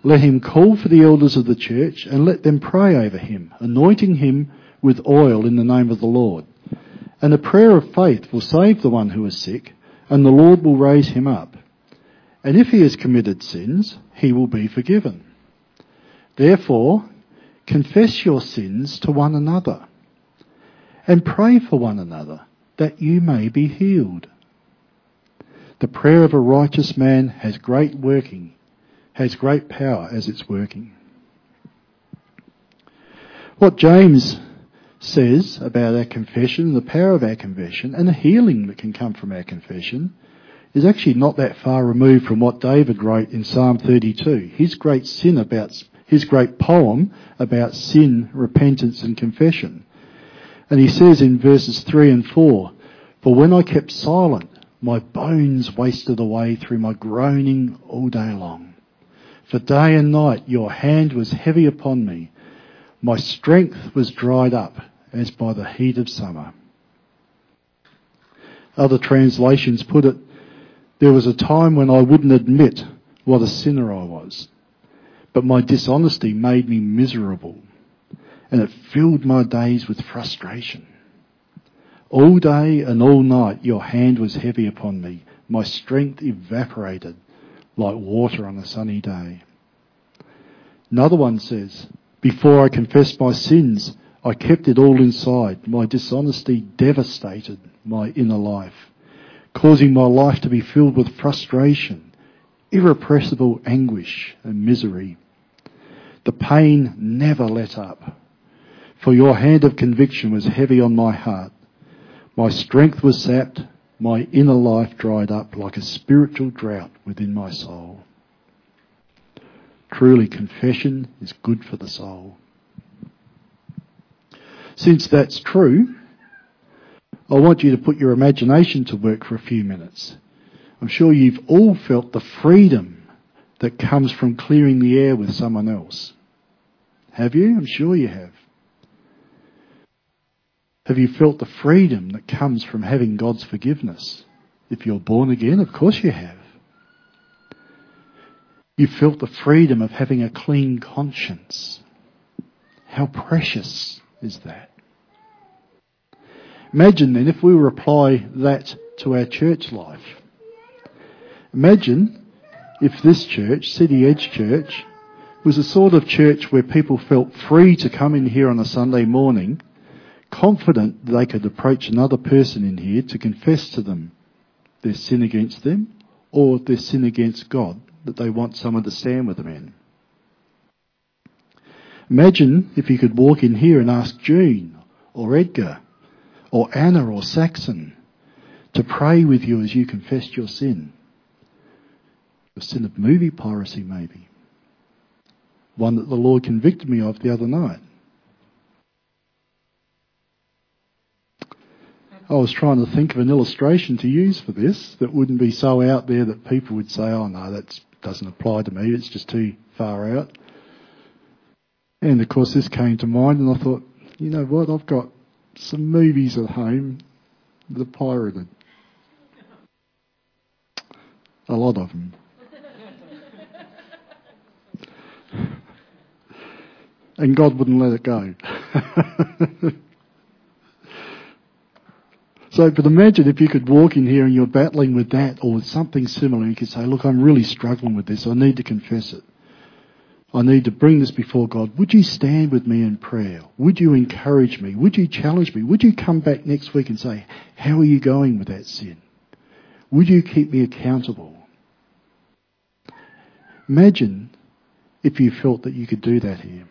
Let 0.03 0.21
him 0.21 0.41
call 0.41 0.77
for 0.77 0.89
the 0.89 1.03
elders 1.03 1.37
of 1.37 1.45
the 1.45 1.55
church 1.55 2.07
and 2.07 2.25
let 2.25 2.43
them 2.43 2.61
pray 2.61 2.97
over 2.97 3.19
him, 3.19 3.53
anointing 3.59 4.17
him 4.17 4.49
with 4.81 5.07
oil 5.07 5.45
in 5.45 5.57
the 5.57 5.65
name 5.65 5.91
of 5.91 6.01
the 6.01 6.07
Lord. 6.07 6.45
And 7.21 7.33
the 7.33 7.39
prayer 7.39 7.77
of 7.77 7.93
faith 7.93 8.33
will 8.33 8.41
save 8.41 8.81
the 8.81 8.91
one 8.91 9.11
who 9.11 9.25
is 9.27 9.37
sick, 9.37 9.75
and 10.09 10.25
the 10.25 10.31
Lord 10.31 10.63
will 10.65 10.77
raise 10.77 11.09
him 11.09 11.27
up. 11.27 11.57
And 12.49 12.57
if 12.57 12.69
he 12.69 12.81
has 12.81 12.97
committed 12.97 13.43
sins, 13.43 13.99
he 14.15 14.33
will 14.33 14.47
be 14.47 14.69
forgiven. 14.69 15.23
Therefore, 16.37 17.05
confess 17.67 18.25
your 18.25 18.41
sins 18.41 18.99
to 19.01 19.11
one 19.11 19.35
another 19.35 19.87
and 21.07 21.27
pray 21.27 21.59
for 21.59 21.79
one 21.79 21.99
another 21.99 22.47
that 22.79 23.03
you 23.03 23.21
may 23.21 23.51
be 23.51 23.69
healed. 23.69 24.29
The 25.81 25.89
prayer 25.89 26.25
of 26.25 26.33
a 26.33 26.41
righteous 26.41 26.97
man 26.97 27.29
has 27.29 27.59
great 27.59 27.97
working, 27.97 28.55
has 29.13 29.35
great 29.35 29.69
power 29.69 30.09
as 30.11 30.27
it's 30.27 30.49
working. 30.49 30.95
What 33.59 33.77
James 33.77 34.41
says 35.01 35.59
about 35.61 35.95
our 35.95 36.07
confession, 36.07 36.73
the 36.73 36.81
power 36.81 37.11
of 37.11 37.23
our 37.23 37.37
confession, 37.37 37.95
and 37.95 38.09
the 38.09 38.15
healing 38.15 38.69
that 38.69 38.79
can 38.79 38.95
come 38.95 39.13
from 39.13 39.33
our 39.33 39.45
confession 39.45 40.15
is 40.75 40.85
actually 40.85 41.15
not 41.15 41.37
that 41.37 41.57
far 41.59 41.85
removed 41.85 42.27
from 42.27 42.41
what 42.41 42.61
David 42.61 43.03
wrote 43.03 43.31
in 43.31 43.45
Psalm 43.45 43.79
32. 43.79 44.53
His 44.55 44.75
great 44.75 45.07
sin 45.07 45.39
about, 45.39 45.83
his 46.07 46.25
great 46.25 46.59
poem 46.59 47.13
about 47.39 47.75
sin, 47.75 48.31
repentance 48.33 49.03
and 49.03 49.17
confession. 49.17 49.85
And 50.71 50.79
he 50.79 50.89
says 50.89 51.23
in 51.23 51.39
verses 51.39 51.81
3 51.81 52.11
and 52.11 52.27
4, 52.27 52.73
For 53.23 53.35
when 53.35 53.53
I 53.53 53.63
kept 53.63 53.91
silent, 53.91 54.51
my 54.81 54.99
bones 54.99 55.77
wasted 55.77 56.21
away 56.21 56.57
through 56.57 56.79
my 56.79 56.93
groaning 56.93 57.79
all 57.89 58.09
day 58.09 58.33
long. 58.33 58.75
For 59.51 59.59
day 59.59 59.95
and 59.95 60.13
night 60.13 60.45
your 60.47 60.71
hand 60.71 61.15
was 61.15 61.33
heavy 61.33 61.65
upon 61.65 62.05
me. 62.05 62.31
My 63.01 63.17
strength 63.17 63.95
was 63.95 64.11
dried 64.11 64.53
up 64.53 64.77
as 65.13 65.31
by 65.31 65.55
the 65.55 65.69
heat 65.69 65.97
of 65.97 66.09
summer. 66.09 66.53
Other 68.77 68.99
translations 68.99 69.83
put 69.83 70.05
it, 70.05 70.17
there 70.99 71.13
was 71.13 71.27
a 71.27 71.35
time 71.35 71.77
when 71.77 71.91
I 71.91 72.03
wouldn't 72.03 72.33
admit 72.33 72.85
what 73.25 73.43
a 73.43 73.47
sinner 73.47 73.93
I 73.93 74.03
was, 74.05 74.49
but 75.33 75.45
my 75.45 75.61
dishonesty 75.61 76.33
made 76.33 76.69
me 76.69 76.81
miserable 76.81 77.59
and 78.51 78.61
it 78.61 78.71
filled 78.71 79.25
my 79.25 79.43
days 79.43 79.87
with 79.87 80.01
frustration. 80.01 80.87
All 82.11 82.39
day 82.39 82.81
and 82.81 83.03
all 83.03 83.23
night 83.23 83.65
your 83.65 83.83
hand 83.83 84.19
was 84.19 84.37
heavy 84.37 84.67
upon 84.67 85.03
me. 85.03 85.25
My 85.49 85.63
strength 85.63 86.23
evaporated 86.23 87.17
like 87.77 87.97
water 87.97 88.47
on 88.47 88.59
a 88.59 88.67
sunny 88.67 89.01
day. 89.01 89.43
Another 90.91 91.17
one 91.17 91.39
says, 91.39 91.87
before 92.21 92.65
I 92.65 92.71
confessed 92.71 93.21
my 93.21 93.33
sins, 93.33 93.97
I 94.25 94.33
kept 94.35 94.67
it 94.67 94.79
all 94.79 94.97
inside. 94.97 95.69
My 95.69 95.87
dishonesty 95.87 96.63
devastated 96.63 97.61
my 97.85 98.09
inner 98.11 98.39
life 98.39 98.91
causing 99.59 99.93
my 99.93 100.07
life 100.07 100.41
to 100.41 100.49
be 100.49 100.61
filled 100.61 100.97
with 100.97 101.17
frustration, 101.17 102.13
irrepressible 102.71 103.61
anguish 103.67 104.37
and 104.45 104.65
misery. 104.65 105.17
The 106.25 106.31
pain 106.31 106.95
never 106.97 107.45
let 107.45 107.77
up, 107.77 108.17
for 109.03 109.13
your 109.13 109.35
hand 109.35 109.65
of 109.65 109.75
conviction 109.75 110.31
was 110.31 110.45
heavy 110.45 110.81
on 110.81 110.95
my 110.95 111.11
heart. 111.11 111.51
My 112.37 112.51
strength 112.51 113.03
was 113.03 113.21
sapped, 113.21 113.63
my 113.99 114.29
inner 114.31 114.55
life 114.55 114.97
dried 114.97 115.33
up 115.33 115.57
like 115.57 115.77
a 115.77 115.83
spiritual 115.83 116.51
drought 116.51 116.93
within 117.05 117.35
my 117.35 117.51
soul. 117.51 118.05
Truly, 119.91 120.29
confession 120.29 121.09
is 121.21 121.33
good 121.43 121.65
for 121.65 121.77
the 121.77 121.89
soul. 121.89 122.37
Since 124.77 125.09
that's 125.09 125.41
true, 125.41 125.97
I 127.31 127.35
want 127.35 127.63
you 127.63 127.73
to 127.73 127.83
put 127.83 127.99
your 127.99 128.13
imagination 128.13 128.85
to 128.87 128.97
work 128.97 129.25
for 129.25 129.35
a 129.35 129.41
few 129.41 129.63
minutes. 129.63 130.17
I'm 130.81 130.89
sure 130.89 131.13
you've 131.13 131.41
all 131.47 131.75
felt 131.75 132.13
the 132.13 132.21
freedom 132.21 133.07
that 133.61 133.79
comes 133.79 134.13
from 134.13 134.37
clearing 134.37 134.79
the 134.79 134.99
air 134.99 135.17
with 135.17 135.35
someone 135.35 135.69
else. 135.69 136.15
Have 137.13 137.35
you? 137.35 137.57
I'm 137.57 137.67
sure 137.67 137.97
you 137.97 138.09
have. 138.09 138.33
Have 140.87 140.99
you 140.99 141.09
felt 141.09 141.39
the 141.39 141.47
freedom 141.47 142.11
that 142.11 142.27
comes 142.27 142.65
from 142.65 142.83
having 142.83 143.17
God's 143.17 143.45
forgiveness? 143.45 144.25
If 144.71 144.87
you're 144.87 145.01
born 145.01 145.31
again, 145.31 145.61
of 145.61 145.73
course 145.73 146.03
you 146.03 146.11
have. 146.11 146.39
You 148.79 148.87
felt 148.87 149.19
the 149.19 149.27
freedom 149.27 149.83
of 149.83 149.91
having 149.91 150.23
a 150.23 150.31
clean 150.31 150.79
conscience. 150.79 151.81
How 152.87 153.07
precious 153.07 154.01
is 154.23 154.39
that? 154.45 154.71
Imagine 156.73 157.15
then 157.15 157.29
if 157.29 157.43
we 157.43 157.55
were 157.55 157.69
apply 157.69 158.27
that 158.37 158.77
to 158.99 159.15
our 159.15 159.25
church 159.25 159.73
life. 159.73 160.03
Imagine 161.55 162.27
if 162.81 163.03
this 163.03 163.25
church, 163.25 163.71
City 163.73 164.07
Edge 164.07 164.31
Church, 164.31 164.85
was 165.45 165.57
a 165.57 165.65
sort 165.65 165.95
of 165.95 166.07
church 166.07 166.53
where 166.53 166.63
people 166.63 166.99
felt 166.99 167.35
free 167.35 167.75
to 167.77 167.89
come 167.89 168.15
in 168.15 168.27
here 168.27 168.51
on 168.51 168.59
a 168.59 168.65
Sunday 168.65 169.05
morning, 169.05 169.63
confident 170.31 171.07
they 171.07 171.25
could 171.25 171.47
approach 171.47 171.89
another 171.89 172.19
person 172.19 172.69
in 172.69 172.77
here 172.77 173.03
to 173.03 173.19
confess 173.19 173.71
to 173.71 173.81
them 173.81 174.13
their 174.83 174.95
sin 174.95 175.23
against 175.23 175.65
them 175.65 175.93
or 176.31 176.59
their 176.59 176.77
sin 176.77 177.05
against 177.05 177.49
God 177.49 177.81
that 178.05 178.17
they 178.17 178.29
want 178.29 178.57
someone 178.57 178.83
to 178.83 178.91
stand 178.91 179.27
with 179.27 179.39
them 179.39 179.49
in. 179.49 179.75
Imagine 182.11 182.71
if 182.77 182.91
you 182.91 182.99
could 182.99 183.17
walk 183.17 183.43
in 183.43 183.55
here 183.55 183.81
and 183.81 183.91
ask 183.91 184.19
Jean 184.19 184.77
or 185.15 185.37
Edgar 185.37 185.81
or 186.51 186.69
Anna 186.73 187.11
or 187.11 187.23
Saxon 187.23 187.97
to 188.75 188.85
pray 188.85 189.25
with 189.25 189.43
you 189.43 189.63
as 189.63 189.75
you 189.75 189.87
confessed 189.87 190.37
your 190.37 190.49
sin. 190.49 190.93
Your 192.55 192.63
sin 192.63 192.85
of 192.85 192.99
movie 192.99 193.31
piracy, 193.31 193.83
maybe. 193.83 194.29
One 195.77 195.97
that 195.97 196.09
the 196.09 196.15
Lord 196.15 196.43
convicted 196.43 196.89
me 196.89 197.01
of 197.01 197.21
the 197.21 197.33
other 197.33 197.47
night. 197.47 197.81
I 202.31 202.35
was 202.35 202.53
trying 202.53 202.85
to 202.85 202.91
think 202.93 203.15
of 203.15 203.21
an 203.21 203.31
illustration 203.31 203.97
to 203.99 204.09
use 204.09 204.39
for 204.39 204.53
this 204.53 204.97
that 204.97 205.15
wouldn't 205.15 205.39
be 205.41 205.51
so 205.51 205.81
out 205.81 206.07
there 206.07 206.27
that 206.27 206.45
people 206.45 206.77
would 206.77 206.91
say, 206.91 207.05
oh 207.05 207.27
no, 207.27 207.53
that 207.53 207.81
doesn't 208.03 208.27
apply 208.27 208.63
to 208.63 208.71
me, 208.71 208.91
it's 208.91 209.09
just 209.09 209.29
too 209.29 209.55
far 209.79 210.19
out. 210.19 210.37
And 212.03 212.21
of 212.21 212.29
course 212.29 212.53
this 212.53 212.69
came 212.69 212.99
to 212.99 213.07
mind 213.07 213.41
and 213.41 213.57
I 213.57 213.59
thought, 213.59 213.83
you 214.19 214.29
know 214.29 214.45
what, 214.45 214.69
I've 214.69 214.85
got 214.85 215.09
some 215.59 215.87
movies 215.87 216.39
at 216.39 216.51
home 216.51 216.99
are 217.77 217.85
pirated. 217.85 218.49
A 221.49 221.55
lot 221.55 221.77
of 221.77 221.89
them. 221.89 222.15
and 227.19 227.37
God 227.37 227.59
wouldn't 227.59 227.81
let 227.81 227.93
it 227.93 228.03
go. 228.05 228.35
so, 232.51 232.71
but 232.71 232.87
imagine 232.87 233.29
if 233.29 233.41
you 233.41 233.49
could 233.49 233.69
walk 233.69 233.97
in 233.97 234.07
here 234.07 234.25
and 234.25 234.33
you're 234.33 234.47
battling 234.47 234.95
with 234.95 235.11
that 235.11 235.39
or 235.43 235.55
with 235.55 235.67
something 235.67 236.07
similar, 236.07 236.43
and 236.43 236.51
you 236.51 236.57
could 236.57 236.69
say, 236.69 236.85
look, 236.87 237.05
I'm 237.05 237.21
really 237.21 237.43
struggling 237.43 237.97
with 237.97 238.07
this. 238.07 238.27
I 238.27 238.35
need 238.35 238.59
to 238.59 238.63
confess 238.63 239.13
it. 239.13 239.25
I 240.35 240.43
need 240.43 240.65
to 240.65 240.71
bring 240.71 241.01
this 241.01 241.11
before 241.11 241.49
God. 241.49 241.79
Would 241.79 241.95
you 241.95 242.03
stand 242.03 242.53
with 242.53 242.67
me 242.67 242.83
in 242.83 242.99
prayer? 242.99 243.41
Would 243.57 243.81
you 243.81 243.95
encourage 243.95 244.61
me? 244.61 244.75
Would 244.75 244.97
you 244.99 245.09
challenge 245.09 245.55
me? 245.55 245.63
Would 245.63 245.83
you 245.83 245.95
come 245.95 246.21
back 246.21 246.45
next 246.45 246.75
week 246.75 246.91
and 246.91 247.01
say, 247.01 247.27
how 247.57 247.81
are 247.81 247.85
you 247.85 247.99
going 247.99 248.39
with 248.39 248.49
that 248.49 248.67
sin? 248.67 248.99
Would 249.91 250.09
you 250.09 250.23
keep 250.23 250.53
me 250.53 250.63
accountable? 250.63 251.35
Imagine 253.69 254.31
if 255.03 255.19
you 255.19 255.31
felt 255.31 255.63
that 255.63 255.73
you 255.75 255.87
could 255.87 256.03
do 256.03 256.21
that 256.21 256.41
here. 256.41 256.67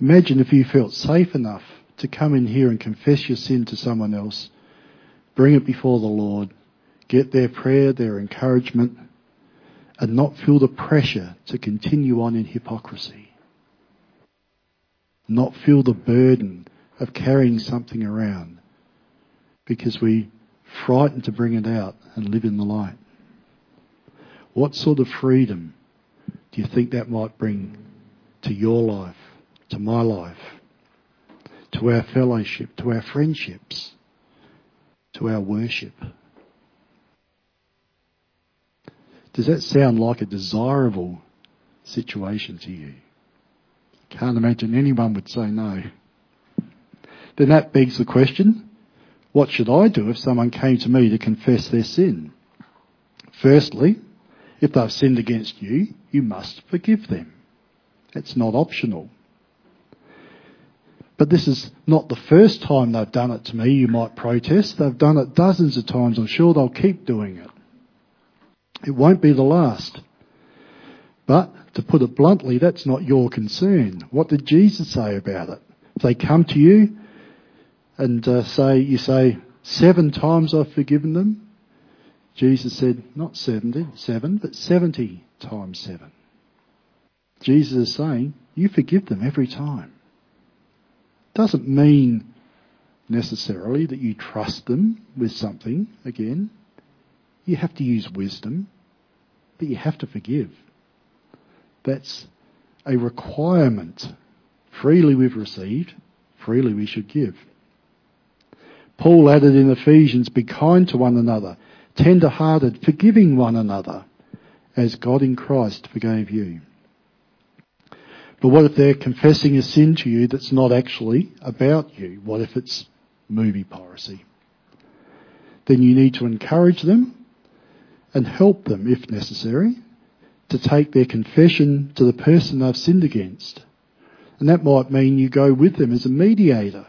Imagine 0.00 0.40
if 0.40 0.52
you 0.52 0.64
felt 0.64 0.92
safe 0.92 1.34
enough 1.34 1.62
to 1.98 2.08
come 2.08 2.34
in 2.34 2.46
here 2.46 2.68
and 2.68 2.78
confess 2.78 3.28
your 3.28 3.36
sin 3.36 3.64
to 3.66 3.76
someone 3.76 4.14
else, 4.14 4.50
bring 5.34 5.54
it 5.54 5.64
before 5.64 6.00
the 6.00 6.06
Lord, 6.06 6.50
get 7.08 7.32
their 7.32 7.48
prayer, 7.48 7.92
their 7.92 8.18
encouragement, 8.18 8.98
and 9.98 10.14
not 10.14 10.36
feel 10.36 10.58
the 10.58 10.68
pressure 10.68 11.36
to 11.46 11.58
continue 11.58 12.22
on 12.22 12.36
in 12.36 12.44
hypocrisy. 12.44 13.32
Not 15.28 15.54
feel 15.56 15.82
the 15.82 15.94
burden 15.94 16.68
of 17.00 17.12
carrying 17.12 17.58
something 17.58 18.02
around 18.02 18.58
because 19.64 20.00
we 20.00 20.30
frightened 20.86 21.24
to 21.24 21.32
bring 21.32 21.54
it 21.54 21.66
out 21.66 21.96
and 22.14 22.28
live 22.28 22.44
in 22.44 22.56
the 22.56 22.64
light. 22.64 22.96
What 24.52 24.74
sort 24.74 25.00
of 25.00 25.08
freedom 25.08 25.74
do 26.52 26.60
you 26.60 26.66
think 26.66 26.90
that 26.92 27.10
might 27.10 27.36
bring 27.38 27.76
to 28.42 28.54
your 28.54 28.82
life, 28.82 29.16
to 29.70 29.78
my 29.78 30.00
life, 30.00 30.38
to 31.72 31.90
our 31.90 32.02
fellowship, 32.02 32.74
to 32.76 32.92
our 32.92 33.02
friendships, 33.02 33.92
to 35.14 35.28
our 35.28 35.40
worship? 35.40 35.94
Does 39.36 39.46
that 39.48 39.62
sound 39.62 40.00
like 40.00 40.22
a 40.22 40.26
desirable 40.26 41.20
situation 41.84 42.56
to 42.56 42.72
you? 42.72 42.94
Can't 44.08 44.38
imagine 44.38 44.74
anyone 44.74 45.12
would 45.12 45.28
say 45.28 45.46
no. 45.48 45.82
Then 47.36 47.50
that 47.50 47.70
begs 47.70 47.98
the 47.98 48.06
question, 48.06 48.70
what 49.32 49.50
should 49.50 49.68
I 49.68 49.88
do 49.88 50.08
if 50.08 50.16
someone 50.16 50.50
came 50.50 50.78
to 50.78 50.88
me 50.88 51.10
to 51.10 51.18
confess 51.18 51.68
their 51.68 51.84
sin? 51.84 52.32
Firstly, 53.42 53.96
if 54.62 54.72
they've 54.72 54.90
sinned 54.90 55.18
against 55.18 55.60
you, 55.60 55.88
you 56.10 56.22
must 56.22 56.62
forgive 56.70 57.08
them. 57.08 57.34
It's 58.14 58.36
not 58.36 58.54
optional. 58.54 59.10
But 61.18 61.28
this 61.28 61.46
is 61.46 61.70
not 61.86 62.08
the 62.08 62.16
first 62.16 62.62
time 62.62 62.92
they've 62.92 63.12
done 63.12 63.32
it 63.32 63.44
to 63.46 63.56
me, 63.56 63.70
you 63.72 63.88
might 63.88 64.16
protest. 64.16 64.78
They've 64.78 64.96
done 64.96 65.18
it 65.18 65.34
dozens 65.34 65.76
of 65.76 65.84
times. 65.84 66.16
I'm 66.16 66.26
sure 66.26 66.54
they'll 66.54 66.70
keep 66.70 67.04
doing 67.04 67.36
it. 67.36 67.50
It 68.84 68.90
won't 68.90 69.22
be 69.22 69.32
the 69.32 69.42
last. 69.42 70.00
But 71.26 71.74
to 71.74 71.82
put 71.82 72.02
it 72.02 72.14
bluntly, 72.14 72.58
that's 72.58 72.86
not 72.86 73.02
your 73.02 73.28
concern. 73.28 74.02
What 74.10 74.28
did 74.28 74.46
Jesus 74.46 74.92
say 74.92 75.16
about 75.16 75.48
it? 75.48 75.62
If 75.96 76.02
they 76.02 76.14
come 76.14 76.44
to 76.44 76.58
you 76.58 76.96
and 77.98 78.26
uh, 78.26 78.44
say, 78.44 78.78
you 78.78 78.98
say, 78.98 79.38
seven 79.62 80.10
times 80.10 80.54
I've 80.54 80.72
forgiven 80.72 81.14
them, 81.14 81.48
Jesus 82.34 82.76
said, 82.76 83.02
not 83.16 83.36
70, 83.36 83.88
seven, 83.94 84.36
but 84.36 84.54
70 84.54 85.24
times 85.40 85.78
seven. 85.78 86.12
Jesus 87.40 87.88
is 87.88 87.94
saying, 87.94 88.34
you 88.54 88.68
forgive 88.68 89.06
them 89.06 89.26
every 89.26 89.46
time. 89.46 89.92
Doesn't 91.34 91.68
mean 91.68 92.34
necessarily 93.08 93.86
that 93.86 93.98
you 93.98 94.14
trust 94.14 94.66
them 94.66 95.02
with 95.16 95.32
something 95.32 95.88
again. 96.04 96.50
You 97.46 97.56
have 97.56 97.74
to 97.76 97.84
use 97.84 98.10
wisdom, 98.10 98.68
but 99.58 99.68
you 99.68 99.76
have 99.76 99.96
to 99.98 100.06
forgive. 100.06 100.50
That's 101.84 102.26
a 102.84 102.96
requirement. 102.96 104.12
Freely 104.82 105.14
we've 105.14 105.36
received, 105.36 105.94
freely 106.44 106.74
we 106.74 106.86
should 106.86 107.08
give. 107.08 107.36
Paul 108.98 109.30
added 109.30 109.54
in 109.54 109.70
Ephesians, 109.70 110.28
be 110.28 110.42
kind 110.42 110.88
to 110.88 110.96
one 110.96 111.16
another, 111.16 111.56
tender 111.94 112.28
hearted, 112.28 112.82
forgiving 112.84 113.36
one 113.36 113.54
another, 113.54 114.04
as 114.76 114.96
God 114.96 115.22
in 115.22 115.36
Christ 115.36 115.88
forgave 115.92 116.30
you. 116.30 116.60
But 118.40 118.48
what 118.48 118.64
if 118.64 118.74
they're 118.74 118.94
confessing 118.94 119.56
a 119.56 119.62
sin 119.62 119.96
to 119.96 120.10
you 120.10 120.26
that's 120.26 120.52
not 120.52 120.72
actually 120.72 121.32
about 121.40 121.98
you? 121.98 122.20
What 122.24 122.40
if 122.40 122.56
it's 122.56 122.86
movie 123.28 123.64
piracy? 123.64 124.24
Then 125.66 125.82
you 125.82 125.94
need 125.94 126.14
to 126.14 126.26
encourage 126.26 126.82
them 126.82 127.25
and 128.16 128.26
help 128.26 128.64
them, 128.64 128.90
if 128.90 129.10
necessary, 129.10 129.76
to 130.48 130.58
take 130.58 130.90
their 130.92 131.04
confession 131.04 131.92
to 131.96 132.02
the 132.02 132.14
person 132.14 132.60
they've 132.60 132.74
sinned 132.74 133.04
against. 133.04 133.62
And 134.38 134.48
that 134.48 134.64
might 134.64 134.90
mean 134.90 135.18
you 135.18 135.28
go 135.28 135.52
with 135.52 135.76
them 135.76 135.92
as 135.92 136.06
a 136.06 136.08
mediator 136.08 136.86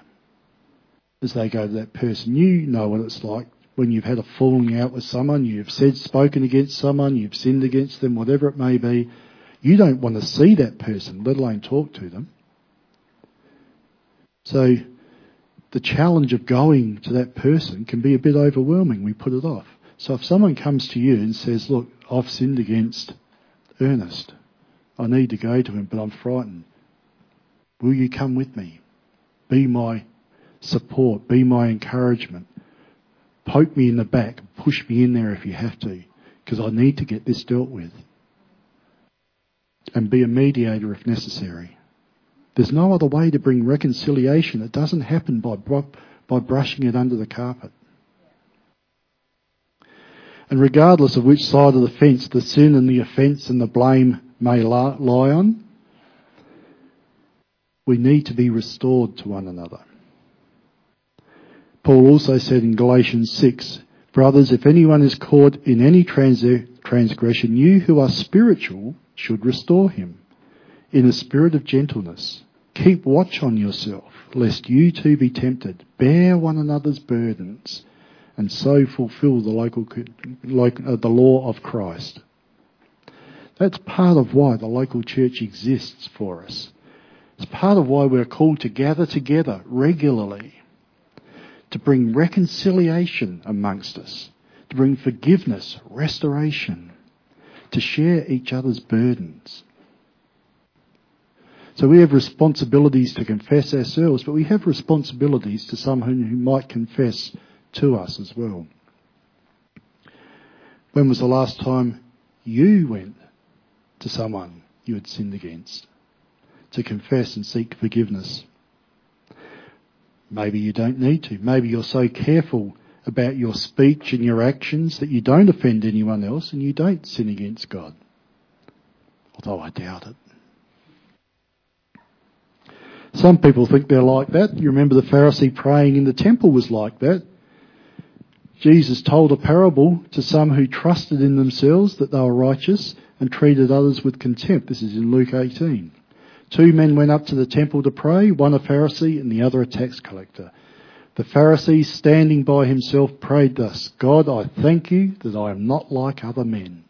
as 1.21 1.33
they 1.33 1.49
go 1.49 1.67
to 1.67 1.73
that 1.73 1.91
person. 1.91 2.37
You 2.37 2.65
know 2.65 2.87
what 2.87 3.01
it's 3.01 3.25
like 3.25 3.47
when 3.75 3.91
you've 3.91 4.05
had 4.05 4.19
a 4.19 4.23
falling 4.23 4.79
out 4.79 4.93
with 4.93 5.03
someone, 5.03 5.43
you've 5.43 5.69
said, 5.69 5.97
spoken 5.97 6.45
against 6.45 6.77
someone, 6.77 7.17
you've 7.17 7.35
sinned 7.35 7.65
against 7.65 7.99
them, 7.99 8.15
whatever 8.15 8.47
it 8.47 8.57
may 8.57 8.77
be, 8.77 9.09
you 9.61 9.75
don't 9.75 9.99
want 9.99 10.15
to 10.15 10.25
see 10.25 10.55
that 10.55 10.79
person, 10.79 11.25
let 11.25 11.35
alone 11.35 11.59
talk 11.59 11.93
to 11.95 12.07
them. 12.09 12.29
So 14.45 14.77
the 15.71 15.81
challenge 15.81 16.31
of 16.31 16.45
going 16.45 17.01
to 17.01 17.13
that 17.15 17.35
person 17.35 17.83
can 17.83 17.99
be 17.99 18.13
a 18.13 18.19
bit 18.19 18.37
overwhelming. 18.37 19.03
We 19.03 19.11
put 19.11 19.33
it 19.33 19.43
off. 19.43 19.67
So 19.97 20.13
if 20.13 20.23
someone 20.23 20.55
comes 20.55 20.87
to 20.89 20.99
you 20.99 21.15
and 21.15 21.35
says, 21.35 21.69
look, 21.69 21.87
I've 22.09 22.29
sinned 22.29 22.59
against 22.59 23.13
Ernest. 23.81 24.33
I 24.97 25.07
need 25.07 25.31
to 25.31 25.37
go 25.37 25.61
to 25.61 25.71
him, 25.71 25.87
but 25.91 25.99
I'm 26.01 26.11
frightened. 26.11 26.63
Will 27.81 27.93
you 27.93 28.09
come 28.09 28.35
with 28.35 28.55
me? 28.55 28.81
Be 29.49 29.67
my 29.67 30.03
support. 30.59 31.27
Be 31.27 31.43
my 31.43 31.67
encouragement. 31.67 32.47
Poke 33.45 33.75
me 33.77 33.89
in 33.89 33.97
the 33.97 34.05
back. 34.05 34.41
Push 34.57 34.87
me 34.89 35.03
in 35.03 35.13
there 35.13 35.31
if 35.31 35.45
you 35.45 35.53
have 35.53 35.79
to, 35.79 36.03
because 36.43 36.59
I 36.59 36.69
need 36.69 36.97
to 36.97 37.05
get 37.05 37.25
this 37.25 37.43
dealt 37.43 37.69
with. 37.69 37.91
And 39.93 40.09
be 40.09 40.23
a 40.23 40.27
mediator 40.27 40.93
if 40.93 41.07
necessary. 41.07 41.77
There's 42.55 42.71
no 42.71 42.91
other 42.93 43.05
way 43.05 43.31
to 43.31 43.39
bring 43.39 43.65
reconciliation. 43.65 44.61
It 44.61 44.71
doesn't 44.71 45.01
happen 45.01 45.39
by, 45.39 45.57
by 46.27 46.39
brushing 46.39 46.85
it 46.85 46.95
under 46.95 47.15
the 47.15 47.27
carpet. 47.27 47.71
And 50.49 50.61
regardless 50.61 51.17
of 51.17 51.25
which 51.25 51.45
side 51.45 51.75
of 51.75 51.81
the 51.81 51.89
fence 51.89 52.27
the 52.27 52.41
sin 52.41 52.75
and 52.75 52.89
the 52.89 52.99
offence 52.99 53.49
and 53.49 53.59
the 53.59 53.67
blame 53.67 54.21
may 54.39 54.61
lie 54.61 55.31
on, 55.31 55.63
we 57.85 57.97
need 57.97 58.25
to 58.27 58.33
be 58.33 58.49
restored 58.49 59.17
to 59.17 59.29
one 59.29 59.47
another. 59.47 59.79
Paul 61.83 62.07
also 62.07 62.37
said 62.37 62.63
in 62.63 62.75
Galatians 62.75 63.31
6, 63.31 63.79
Brothers, 64.11 64.51
if 64.51 64.65
anyone 64.65 65.01
is 65.01 65.15
caught 65.15 65.55
in 65.65 65.81
any 65.81 66.03
trans- 66.03 66.43
transgression, 66.83 67.55
you 67.55 67.79
who 67.79 67.99
are 67.99 68.09
spiritual 68.09 68.95
should 69.15 69.45
restore 69.45 69.89
him 69.89 70.19
in 70.91 71.05
a 71.05 71.13
spirit 71.13 71.55
of 71.55 71.63
gentleness. 71.63 72.43
Keep 72.73 73.05
watch 73.05 73.41
on 73.41 73.57
yourself, 73.57 74.11
lest 74.33 74.69
you 74.69 74.91
too 74.91 75.17
be 75.17 75.29
tempted. 75.29 75.85
Bear 75.97 76.37
one 76.37 76.57
another's 76.57 76.99
burdens, 76.99 77.83
and 78.37 78.51
so 78.51 78.85
fulfill 78.85 79.41
the, 79.41 79.49
local, 79.49 79.85
uh, 79.91 80.95
the 80.95 81.09
law 81.09 81.49
of 81.49 81.61
Christ. 81.63 82.19
That's 83.57 83.79
part 83.79 84.17
of 84.17 84.33
why 84.33 84.57
the 84.57 84.67
local 84.67 85.01
church 85.01 85.41
exists 85.41 86.07
for 86.15 86.43
us. 86.43 86.71
It's 87.37 87.47
part 87.51 87.77
of 87.77 87.87
why 87.87 88.05
we're 88.05 88.25
called 88.25 88.59
to 88.61 88.69
gather 88.69 89.05
together 89.05 89.63
regularly 89.65 90.53
to 91.71 91.79
bring 91.79 92.13
reconciliation 92.13 93.41
amongst 93.45 93.97
us, 93.97 94.29
to 94.69 94.75
bring 94.75 94.95
forgiveness, 94.95 95.79
restoration, 95.89 96.91
to 97.71 97.81
share 97.81 98.25
each 98.27 98.53
other's 98.53 98.79
burdens. 98.79 99.63
So 101.75 101.87
we 101.87 101.99
have 101.99 102.13
responsibilities 102.13 103.13
to 103.15 103.25
confess 103.25 103.73
ourselves, 103.73 104.23
but 104.23 104.31
we 104.31 104.45
have 104.45 104.65
responsibilities 104.65 105.65
to 105.67 105.75
someone 105.75 106.23
who 106.23 106.35
might 106.35 106.69
confess 106.69 107.35
to 107.73 107.95
us 107.95 108.19
as 108.19 108.35
well. 108.35 108.67
When 110.93 111.09
was 111.09 111.19
the 111.19 111.25
last 111.25 111.59
time 111.59 112.03
you 112.43 112.87
went 112.87 113.15
to 113.99 114.09
someone 114.09 114.63
you 114.85 114.95
had 114.95 115.07
sinned 115.07 115.33
against 115.33 115.87
to 116.71 116.83
confess 116.83 117.35
and 117.35 117.45
seek 117.45 117.75
forgiveness? 117.75 118.45
Maybe 120.29 120.59
you 120.59 120.73
don't 120.73 120.99
need 120.99 121.23
to. 121.23 121.37
Maybe 121.37 121.69
you're 121.69 121.83
so 121.83 122.07
careful 122.07 122.75
about 123.05 123.37
your 123.37 123.53
speech 123.53 124.11
and 124.11 124.23
your 124.23 124.41
actions 124.41 124.99
that 124.99 125.09
you 125.09 125.21
don't 125.21 125.49
offend 125.49 125.85
anyone 125.85 126.23
else 126.23 126.51
and 126.51 126.61
you 126.61 126.73
don't 126.73 127.05
sin 127.07 127.29
against 127.29 127.69
God. 127.69 127.95
Although 129.35 129.61
I 129.61 129.69
doubt 129.69 130.07
it. 130.07 130.15
Some 133.13 133.37
people 133.37 133.65
think 133.65 133.87
they're 133.87 134.01
like 134.01 134.27
that. 134.29 134.57
You 134.57 134.69
remember 134.69 134.95
the 134.95 135.01
Pharisee 135.01 135.55
praying 135.55 135.95
in 135.95 136.03
the 136.03 136.13
temple 136.13 136.51
was 136.51 136.69
like 136.69 136.99
that. 136.99 137.23
Jesus 138.59 139.03
told 139.03 139.31
a 139.31 139.37
parable 139.37 140.03
to 140.11 140.21
some 140.21 140.49
who 140.49 140.65
trusted 140.65 141.21
in 141.21 141.35
themselves 141.35 141.97
that 141.97 142.11
they 142.11 142.19
were 142.19 142.33
righteous 142.33 142.95
and 143.19 143.31
treated 143.31 143.71
others 143.71 144.03
with 144.03 144.19
contempt. 144.19 144.67
This 144.67 144.81
is 144.81 144.95
in 144.95 145.11
Luke 145.11 145.33
18. 145.33 145.91
Two 146.49 146.73
men 146.73 146.95
went 146.95 147.11
up 147.11 147.25
to 147.27 147.35
the 147.35 147.45
temple 147.45 147.83
to 147.83 147.91
pray, 147.91 148.31
one 148.31 148.53
a 148.53 148.59
Pharisee 148.59 149.19
and 149.19 149.31
the 149.31 149.43
other 149.43 149.61
a 149.61 149.67
tax 149.67 149.99
collector. 149.99 150.51
The 151.15 151.23
Pharisee, 151.23 151.85
standing 151.85 152.43
by 152.43 152.65
himself, 152.65 153.19
prayed 153.19 153.55
thus 153.55 153.89
God, 153.99 154.29
I 154.29 154.49
thank 154.61 154.91
you 154.91 155.13
that 155.23 155.35
I 155.35 155.51
am 155.51 155.67
not 155.67 155.91
like 155.91 156.23
other 156.23 156.45
men. 156.45 156.85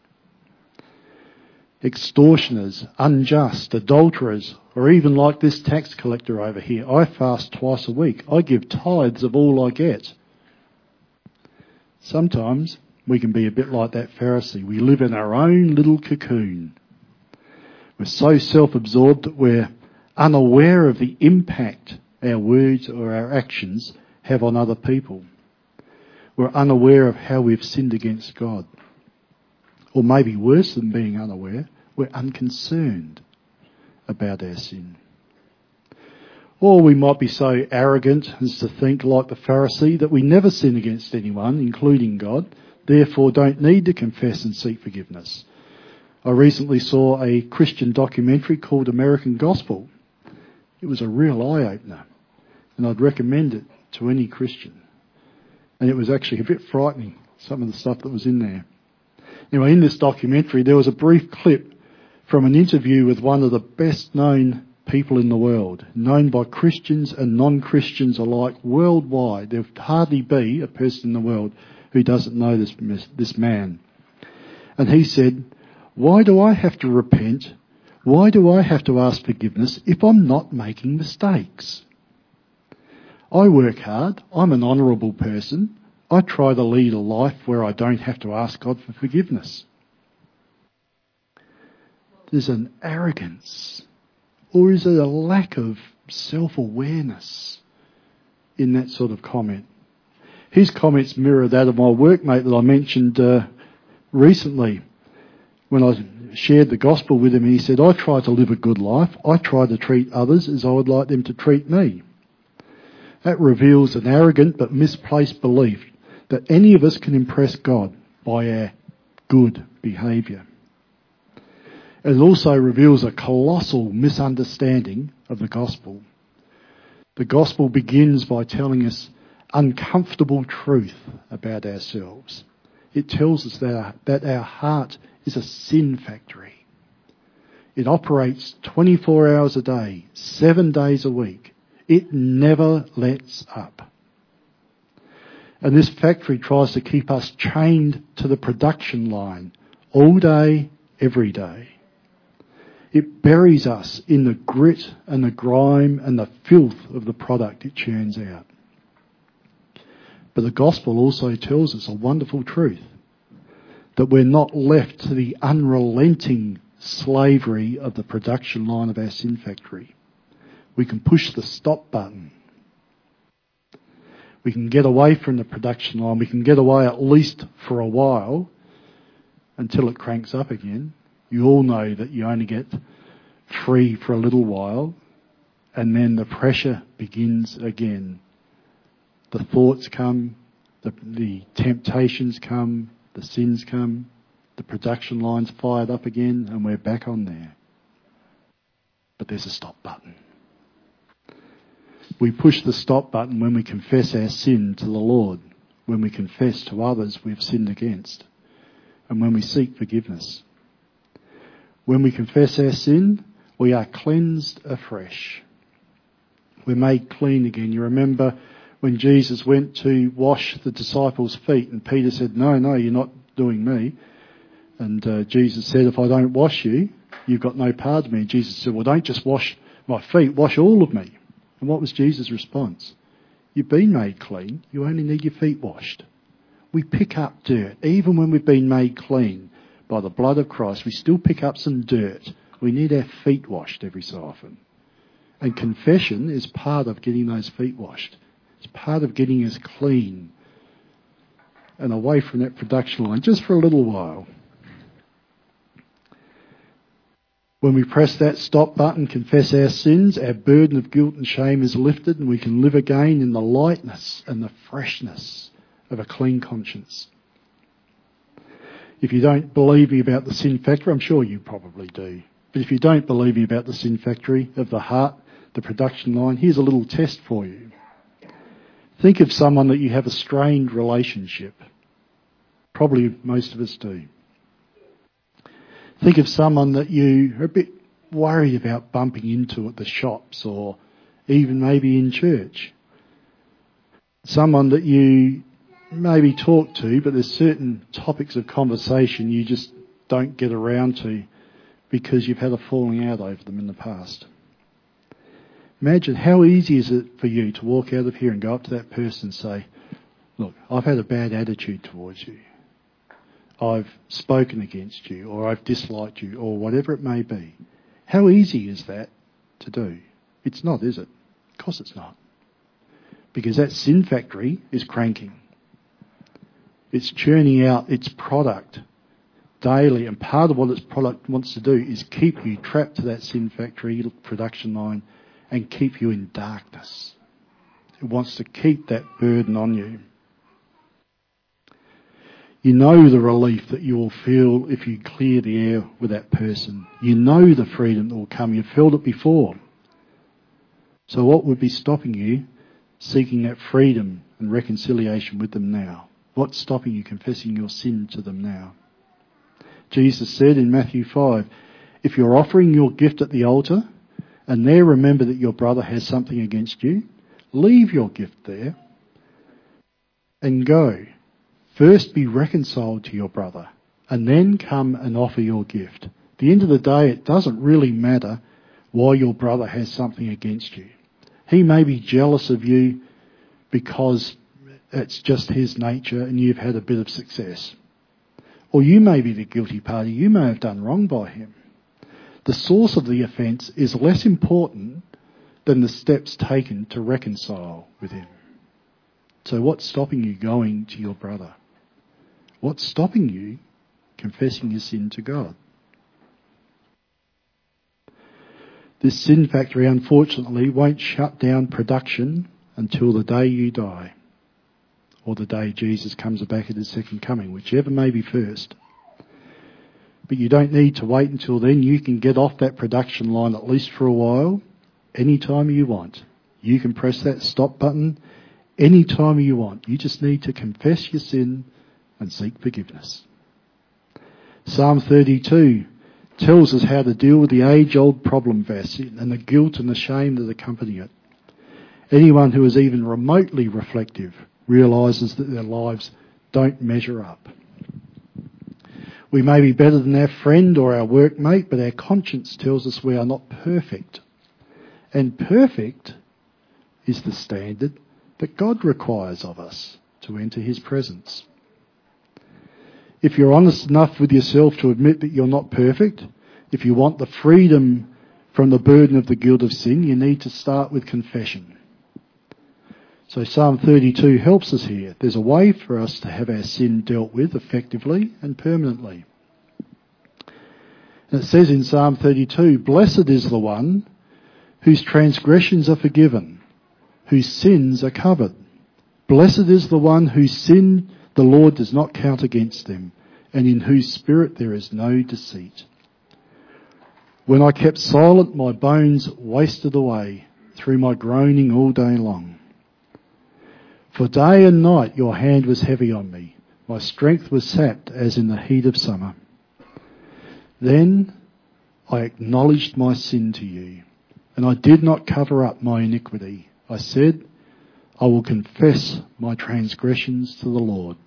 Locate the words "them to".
111.09-111.33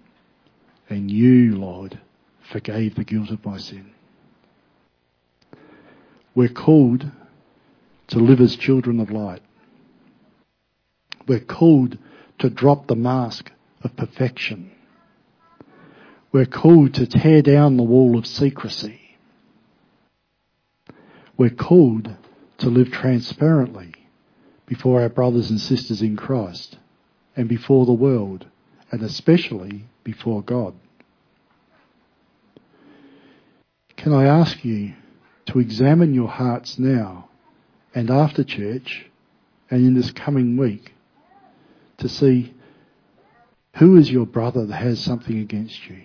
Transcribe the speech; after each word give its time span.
and 0.89 1.09
you, 1.09 1.57
Lord, 1.57 2.01
forgave 2.41 2.97
the 2.97 3.05
guilt 3.05 3.31
of 3.31 3.47
my 3.47 3.59
sin. 3.59 3.93
We're 6.35 6.49
called 6.49 7.09
to 8.09 8.19
live 8.19 8.41
as 8.41 8.57
children 8.57 8.99
of 8.99 9.13
light. 9.13 9.43
We're 11.29 11.39
called 11.39 11.97
to 12.41 12.51
drop 12.51 12.87
the 12.87 12.97
mask 12.97 13.53
of 13.83 13.95
perfection. 13.97 14.71
We're 16.33 16.47
called 16.47 16.95
to 16.95 17.07
tear 17.07 17.43
down 17.43 17.77
the 17.77 17.83
wall 17.83 18.19
of 18.19 18.27
secrecy. 18.27 19.17
We're 21.37 21.51
called 21.51 22.17
to 22.59 22.69
live 22.69 22.91
transparently 22.91 23.95
before 24.67 25.03
our 25.03 25.09
brothers 25.09 25.51
and 25.51 25.61
sisters 25.61 26.03
in 26.03 26.17
Christ 26.17 26.79
and 27.37 27.49
before 27.49 27.87
the 27.87 27.93
world 27.93 28.47
and 28.91 29.03
especially 29.03 29.85
before 30.05 30.43
God. 30.43 30.75
Can 33.97 34.15
I 34.15 34.25
ask 34.25 34.65
you 34.65 34.95
to 35.47 35.59
examine 35.59 36.15
your 36.15 36.29
hearts 36.29 36.79
now 36.79 37.29
and 37.95 38.11
after 38.11 38.45
church 38.45 39.07
and 39.71 39.87
in 39.87 39.95
this 39.95 40.11
coming 40.11 40.57
week 40.57 40.95
to 42.01 42.09
see 42.09 42.53
who 43.77 43.97
is 43.97 44.11
your 44.11 44.27
brother 44.27 44.67
that 44.67 44.77
has 44.77 45.01
something 45.01 45.39
against 45.39 45.89
you? 45.89 46.03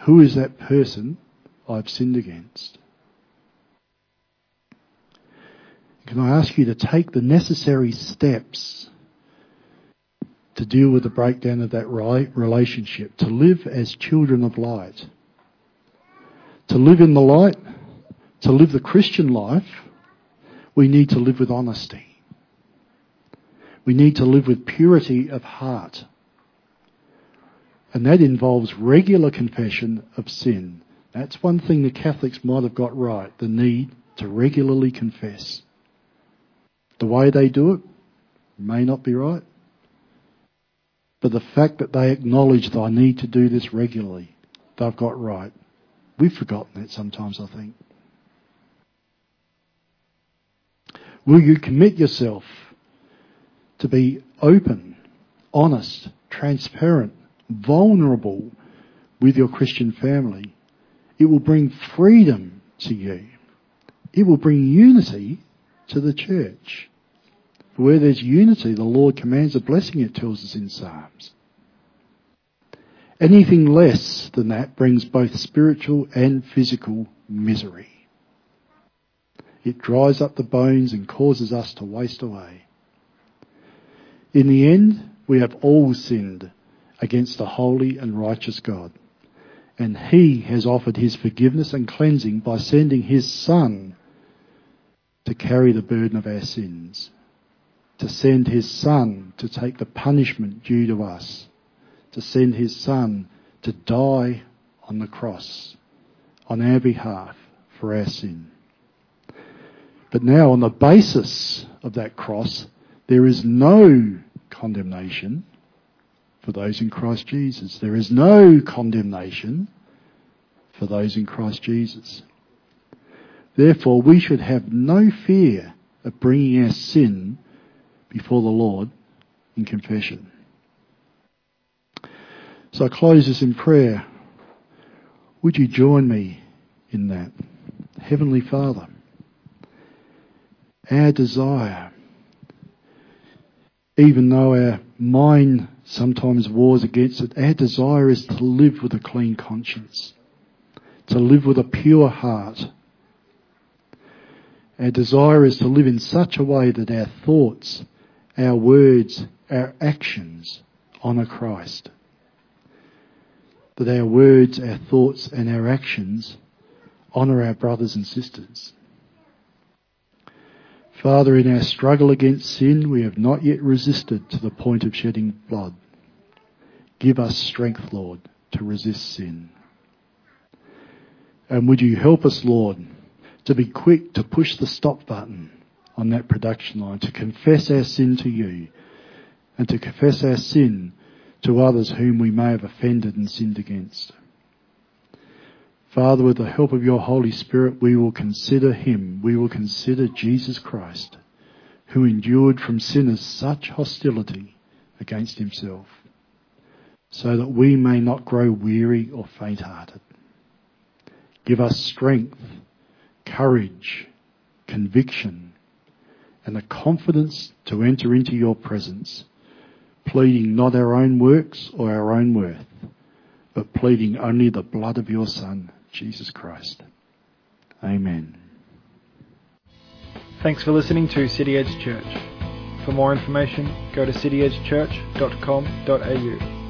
Who 0.00 0.20
is 0.20 0.34
that 0.34 0.58
person 0.58 1.16
I've 1.68 1.88
sinned 1.88 2.16
against? 2.16 2.78
Can 6.06 6.18
I 6.18 6.36
ask 6.36 6.58
you 6.58 6.64
to 6.66 6.74
take 6.74 7.12
the 7.12 7.22
necessary 7.22 7.92
steps 7.92 8.90
to 10.56 10.66
deal 10.66 10.90
with 10.90 11.04
the 11.04 11.10
breakdown 11.10 11.60
of 11.62 11.70
that 11.70 11.86
relationship, 11.86 13.16
to 13.18 13.26
live 13.26 13.66
as 13.66 13.94
children 13.94 14.42
of 14.42 14.58
light? 14.58 15.06
To 16.68 16.78
live 16.78 17.00
in 17.00 17.14
the 17.14 17.20
light, 17.20 17.56
to 18.40 18.52
live 18.52 18.72
the 18.72 18.80
Christian 18.80 19.28
life, 19.28 19.68
we 20.74 20.88
need 20.88 21.10
to 21.10 21.18
live 21.18 21.38
with 21.38 21.50
honesty. 21.50 22.11
We 23.84 23.94
need 23.94 24.16
to 24.16 24.24
live 24.24 24.46
with 24.46 24.66
purity 24.66 25.28
of 25.28 25.42
heart. 25.42 26.04
And 27.92 28.06
that 28.06 28.20
involves 28.20 28.74
regular 28.74 29.30
confession 29.30 30.04
of 30.16 30.30
sin. 30.30 30.82
That's 31.12 31.42
one 31.42 31.58
thing 31.58 31.82
the 31.82 31.90
Catholics 31.90 32.40
might 32.42 32.62
have 32.62 32.74
got 32.74 32.96
right, 32.96 33.36
the 33.38 33.48
need 33.48 33.90
to 34.16 34.28
regularly 34.28 34.90
confess. 34.90 35.62
The 36.98 37.06
way 37.06 37.30
they 37.30 37.48
do 37.48 37.72
it 37.74 37.80
may 38.58 38.84
not 38.84 39.02
be 39.02 39.14
right, 39.14 39.42
but 41.20 41.32
the 41.32 41.40
fact 41.40 41.78
that 41.78 41.92
they 41.92 42.10
acknowledge 42.10 42.70
that 42.70 42.80
I 42.80 42.88
need 42.88 43.18
to 43.18 43.26
do 43.26 43.48
this 43.48 43.74
regularly, 43.74 44.34
they've 44.76 44.96
got 44.96 45.20
right. 45.20 45.52
We've 46.18 46.32
forgotten 46.32 46.82
that 46.82 46.90
sometimes, 46.90 47.40
I 47.40 47.46
think. 47.46 47.74
Will 51.26 51.40
you 51.40 51.58
commit 51.58 51.94
yourself 51.94 52.44
to 53.82 53.88
be 53.88 54.22
open, 54.40 54.96
honest, 55.52 56.08
transparent, 56.30 57.12
vulnerable 57.50 58.48
with 59.20 59.36
your 59.36 59.48
Christian 59.48 59.90
family. 59.90 60.54
It 61.18 61.24
will 61.24 61.40
bring 61.40 61.68
freedom 61.68 62.62
to 62.78 62.94
you. 62.94 63.26
It 64.12 64.22
will 64.22 64.36
bring 64.36 64.68
unity 64.68 65.40
to 65.88 66.00
the 66.00 66.14
church. 66.14 66.90
For 67.74 67.82
where 67.82 67.98
there's 67.98 68.22
unity, 68.22 68.74
the 68.74 68.84
Lord 68.84 69.16
commands 69.16 69.56
a 69.56 69.60
blessing, 69.60 70.00
it 70.00 70.14
tells 70.14 70.44
us 70.44 70.54
in 70.54 70.68
Psalms. 70.68 71.32
Anything 73.18 73.66
less 73.66 74.30
than 74.32 74.46
that 74.48 74.76
brings 74.76 75.04
both 75.04 75.34
spiritual 75.40 76.06
and 76.14 76.44
physical 76.44 77.08
misery. 77.28 78.08
It 79.64 79.78
dries 79.78 80.20
up 80.20 80.36
the 80.36 80.44
bones 80.44 80.92
and 80.92 81.08
causes 81.08 81.52
us 81.52 81.74
to 81.74 81.84
waste 81.84 82.22
away. 82.22 82.61
In 84.32 84.48
the 84.48 84.66
end, 84.68 85.10
we 85.26 85.40
have 85.40 85.56
all 85.62 85.94
sinned 85.94 86.50
against 87.00 87.40
a 87.40 87.46
holy 87.46 87.98
and 87.98 88.18
righteous 88.18 88.60
God. 88.60 88.92
And 89.78 89.96
He 89.96 90.40
has 90.42 90.66
offered 90.66 90.96
His 90.96 91.16
forgiveness 91.16 91.72
and 91.72 91.88
cleansing 91.88 92.40
by 92.40 92.58
sending 92.58 93.02
His 93.02 93.30
Son 93.30 93.96
to 95.24 95.34
carry 95.34 95.72
the 95.72 95.82
burden 95.82 96.16
of 96.16 96.26
our 96.26 96.40
sins, 96.40 97.10
to 97.98 98.08
send 98.08 98.48
His 98.48 98.70
Son 98.70 99.32
to 99.36 99.48
take 99.48 99.78
the 99.78 99.86
punishment 99.86 100.64
due 100.64 100.86
to 100.86 101.02
us, 101.02 101.48
to 102.12 102.20
send 102.20 102.54
His 102.54 102.74
Son 102.76 103.28
to 103.62 103.72
die 103.72 104.42
on 104.84 104.98
the 104.98 105.06
cross 105.06 105.76
on 106.48 106.60
our 106.60 106.80
behalf 106.80 107.36
for 107.78 107.94
our 107.94 108.06
sin. 108.06 108.50
But 110.10 110.22
now 110.22 110.52
on 110.52 110.60
the 110.60 110.68
basis 110.68 111.64
of 111.82 111.94
that 111.94 112.16
cross, 112.16 112.66
there 113.12 113.26
is 113.26 113.44
no 113.44 114.18
condemnation 114.48 115.44
for 116.40 116.52
those 116.52 116.80
in 116.80 116.88
Christ 116.88 117.26
Jesus. 117.26 117.78
There 117.78 117.94
is 117.94 118.10
no 118.10 118.62
condemnation 118.62 119.68
for 120.72 120.86
those 120.86 121.14
in 121.18 121.26
Christ 121.26 121.62
Jesus. 121.62 122.22
Therefore, 123.54 124.00
we 124.00 124.18
should 124.18 124.40
have 124.40 124.72
no 124.72 125.10
fear 125.10 125.74
of 126.04 126.18
bringing 126.20 126.64
our 126.64 126.70
sin 126.70 127.36
before 128.08 128.40
the 128.40 128.48
Lord 128.48 128.88
in 129.58 129.66
confession. 129.66 130.32
So 132.72 132.86
I 132.86 132.88
close 132.88 133.26
this 133.26 133.42
in 133.42 133.52
prayer. 133.52 134.06
Would 135.42 135.58
you 135.58 135.68
join 135.68 136.08
me 136.08 136.42
in 136.90 137.08
that? 137.08 137.30
Heavenly 138.00 138.40
Father, 138.40 138.88
our 140.90 141.12
desire 141.12 141.91
even 143.96 144.28
though 144.30 144.54
our 144.54 144.80
mind 144.98 145.68
sometimes 145.84 146.48
wars 146.48 146.82
against 146.82 147.20
it, 147.20 147.36
our 147.36 147.54
desire 147.54 148.08
is 148.08 148.24
to 148.26 148.42
live 148.42 148.82
with 148.82 148.94
a 148.94 148.98
clean 148.98 149.36
conscience, 149.36 150.14
to 151.06 151.18
live 151.18 151.44
with 151.44 151.58
a 151.58 151.64
pure 151.64 152.08
heart. 152.08 152.66
Our 154.78 154.90
desire 154.90 155.44
is 155.44 155.58
to 155.58 155.68
live 155.68 155.86
in 155.86 155.98
such 155.98 156.38
a 156.38 156.44
way 156.44 156.70
that 156.70 156.90
our 156.90 157.06
thoughts, 157.24 157.84
our 158.38 158.54
words, 158.54 159.26
our 159.50 159.74
actions 159.80 160.62
honour 161.04 161.26
Christ. 161.26 161.90
That 163.76 163.88
our 163.88 164.06
words, 164.06 164.58
our 164.58 164.78
thoughts 164.78 165.26
and 165.28 165.48
our 165.50 165.68
actions 165.68 166.38
honour 167.14 167.42
our 167.42 167.54
brothers 167.54 167.94
and 167.94 168.06
sisters. 168.06 168.72
Father, 171.02 171.36
in 171.36 171.52
our 171.52 171.62
struggle 171.62 172.12
against 172.12 172.48
sin, 172.48 172.88
we 172.88 173.02
have 173.02 173.18
not 173.18 173.42
yet 173.42 173.60
resisted 173.60 174.30
to 174.30 174.38
the 174.38 174.52
point 174.52 174.84
of 174.84 174.94
shedding 174.94 175.30
blood. 175.48 175.74
Give 177.00 177.18
us 177.18 177.36
strength, 177.36 177.92
Lord, 177.92 178.20
to 178.52 178.62
resist 178.62 179.14
sin. 179.14 179.50
And 181.50 181.68
would 181.68 181.80
you 181.80 181.96
help 181.96 182.24
us, 182.24 182.44
Lord, 182.44 182.86
to 183.46 183.54
be 183.56 183.64
quick 183.64 184.12
to 184.12 184.22
push 184.22 184.56
the 184.56 184.66
stop 184.68 185.04
button 185.04 185.50
on 185.96 186.10
that 186.10 186.28
production 186.28 186.80
line, 186.80 187.00
to 187.00 187.10
confess 187.10 187.68
our 187.68 187.82
sin 187.82 188.16
to 188.18 188.30
you, 188.30 188.68
and 189.58 189.68
to 189.68 189.80
confess 189.80 190.22
our 190.22 190.36
sin 190.36 190.92
to 191.42 191.60
others 191.60 191.90
whom 191.90 192.20
we 192.20 192.30
may 192.30 192.52
have 192.52 192.62
offended 192.62 193.16
and 193.16 193.28
sinned 193.28 193.58
against. 193.58 194.12
Father, 195.94 196.24
with 196.24 196.38
the 196.38 196.50
help 196.50 196.72
of 196.72 196.82
your 196.82 197.00
Holy 197.00 197.30
Spirit, 197.30 197.82
we 197.82 197.96
will 197.96 198.12
consider 198.12 198.72
him, 198.72 199.20
we 199.22 199.36
will 199.36 199.50
consider 199.50 200.08
Jesus 200.08 200.58
Christ, 200.58 201.18
who 201.88 202.06
endured 202.06 202.58
from 202.62 202.80
sinners 202.80 203.20
such 203.20 203.68
hostility 203.68 204.56
against 205.00 205.38
himself, 205.38 205.86
so 207.10 207.36
that 207.36 207.48
we 207.48 207.76
may 207.76 208.00
not 208.00 208.24
grow 208.24 208.50
weary 208.50 209.10
or 209.10 209.26
faint 209.38 209.60
hearted. 209.60 210.00
Give 211.44 211.60
us 211.60 211.78
strength, 211.78 212.38
courage, 213.26 214.08
conviction, 214.66 215.52
and 216.46 216.56
the 216.56 216.62
confidence 216.62 217.52
to 217.66 217.82
enter 217.82 218.14
into 218.14 218.34
your 218.34 218.56
presence, 218.56 219.24
pleading 220.06 220.56
not 220.56 220.74
our 220.74 220.94
own 220.94 221.18
works 221.18 221.70
or 221.76 221.92
our 221.92 222.12
own 222.14 222.32
worth, 222.32 222.64
but 223.52 223.74
pleading 223.74 224.16
only 224.16 224.48
the 224.48 224.62
blood 224.62 224.96
of 224.96 225.10
your 225.10 225.26
Son, 225.26 225.70
Jesus 225.92 226.30
Christ. 226.30 226.82
Amen. 227.84 228.36
Thanks 230.42 230.64
for 230.64 230.72
listening 230.72 231.08
to 231.10 231.28
City 231.28 231.56
Edge 231.56 231.78
Church. 231.84 232.04
For 232.84 232.90
more 232.92 233.12
information, 233.12 233.92
go 233.94 234.04
to 234.04 234.12
cityedgechurch.com.au. 234.12 236.61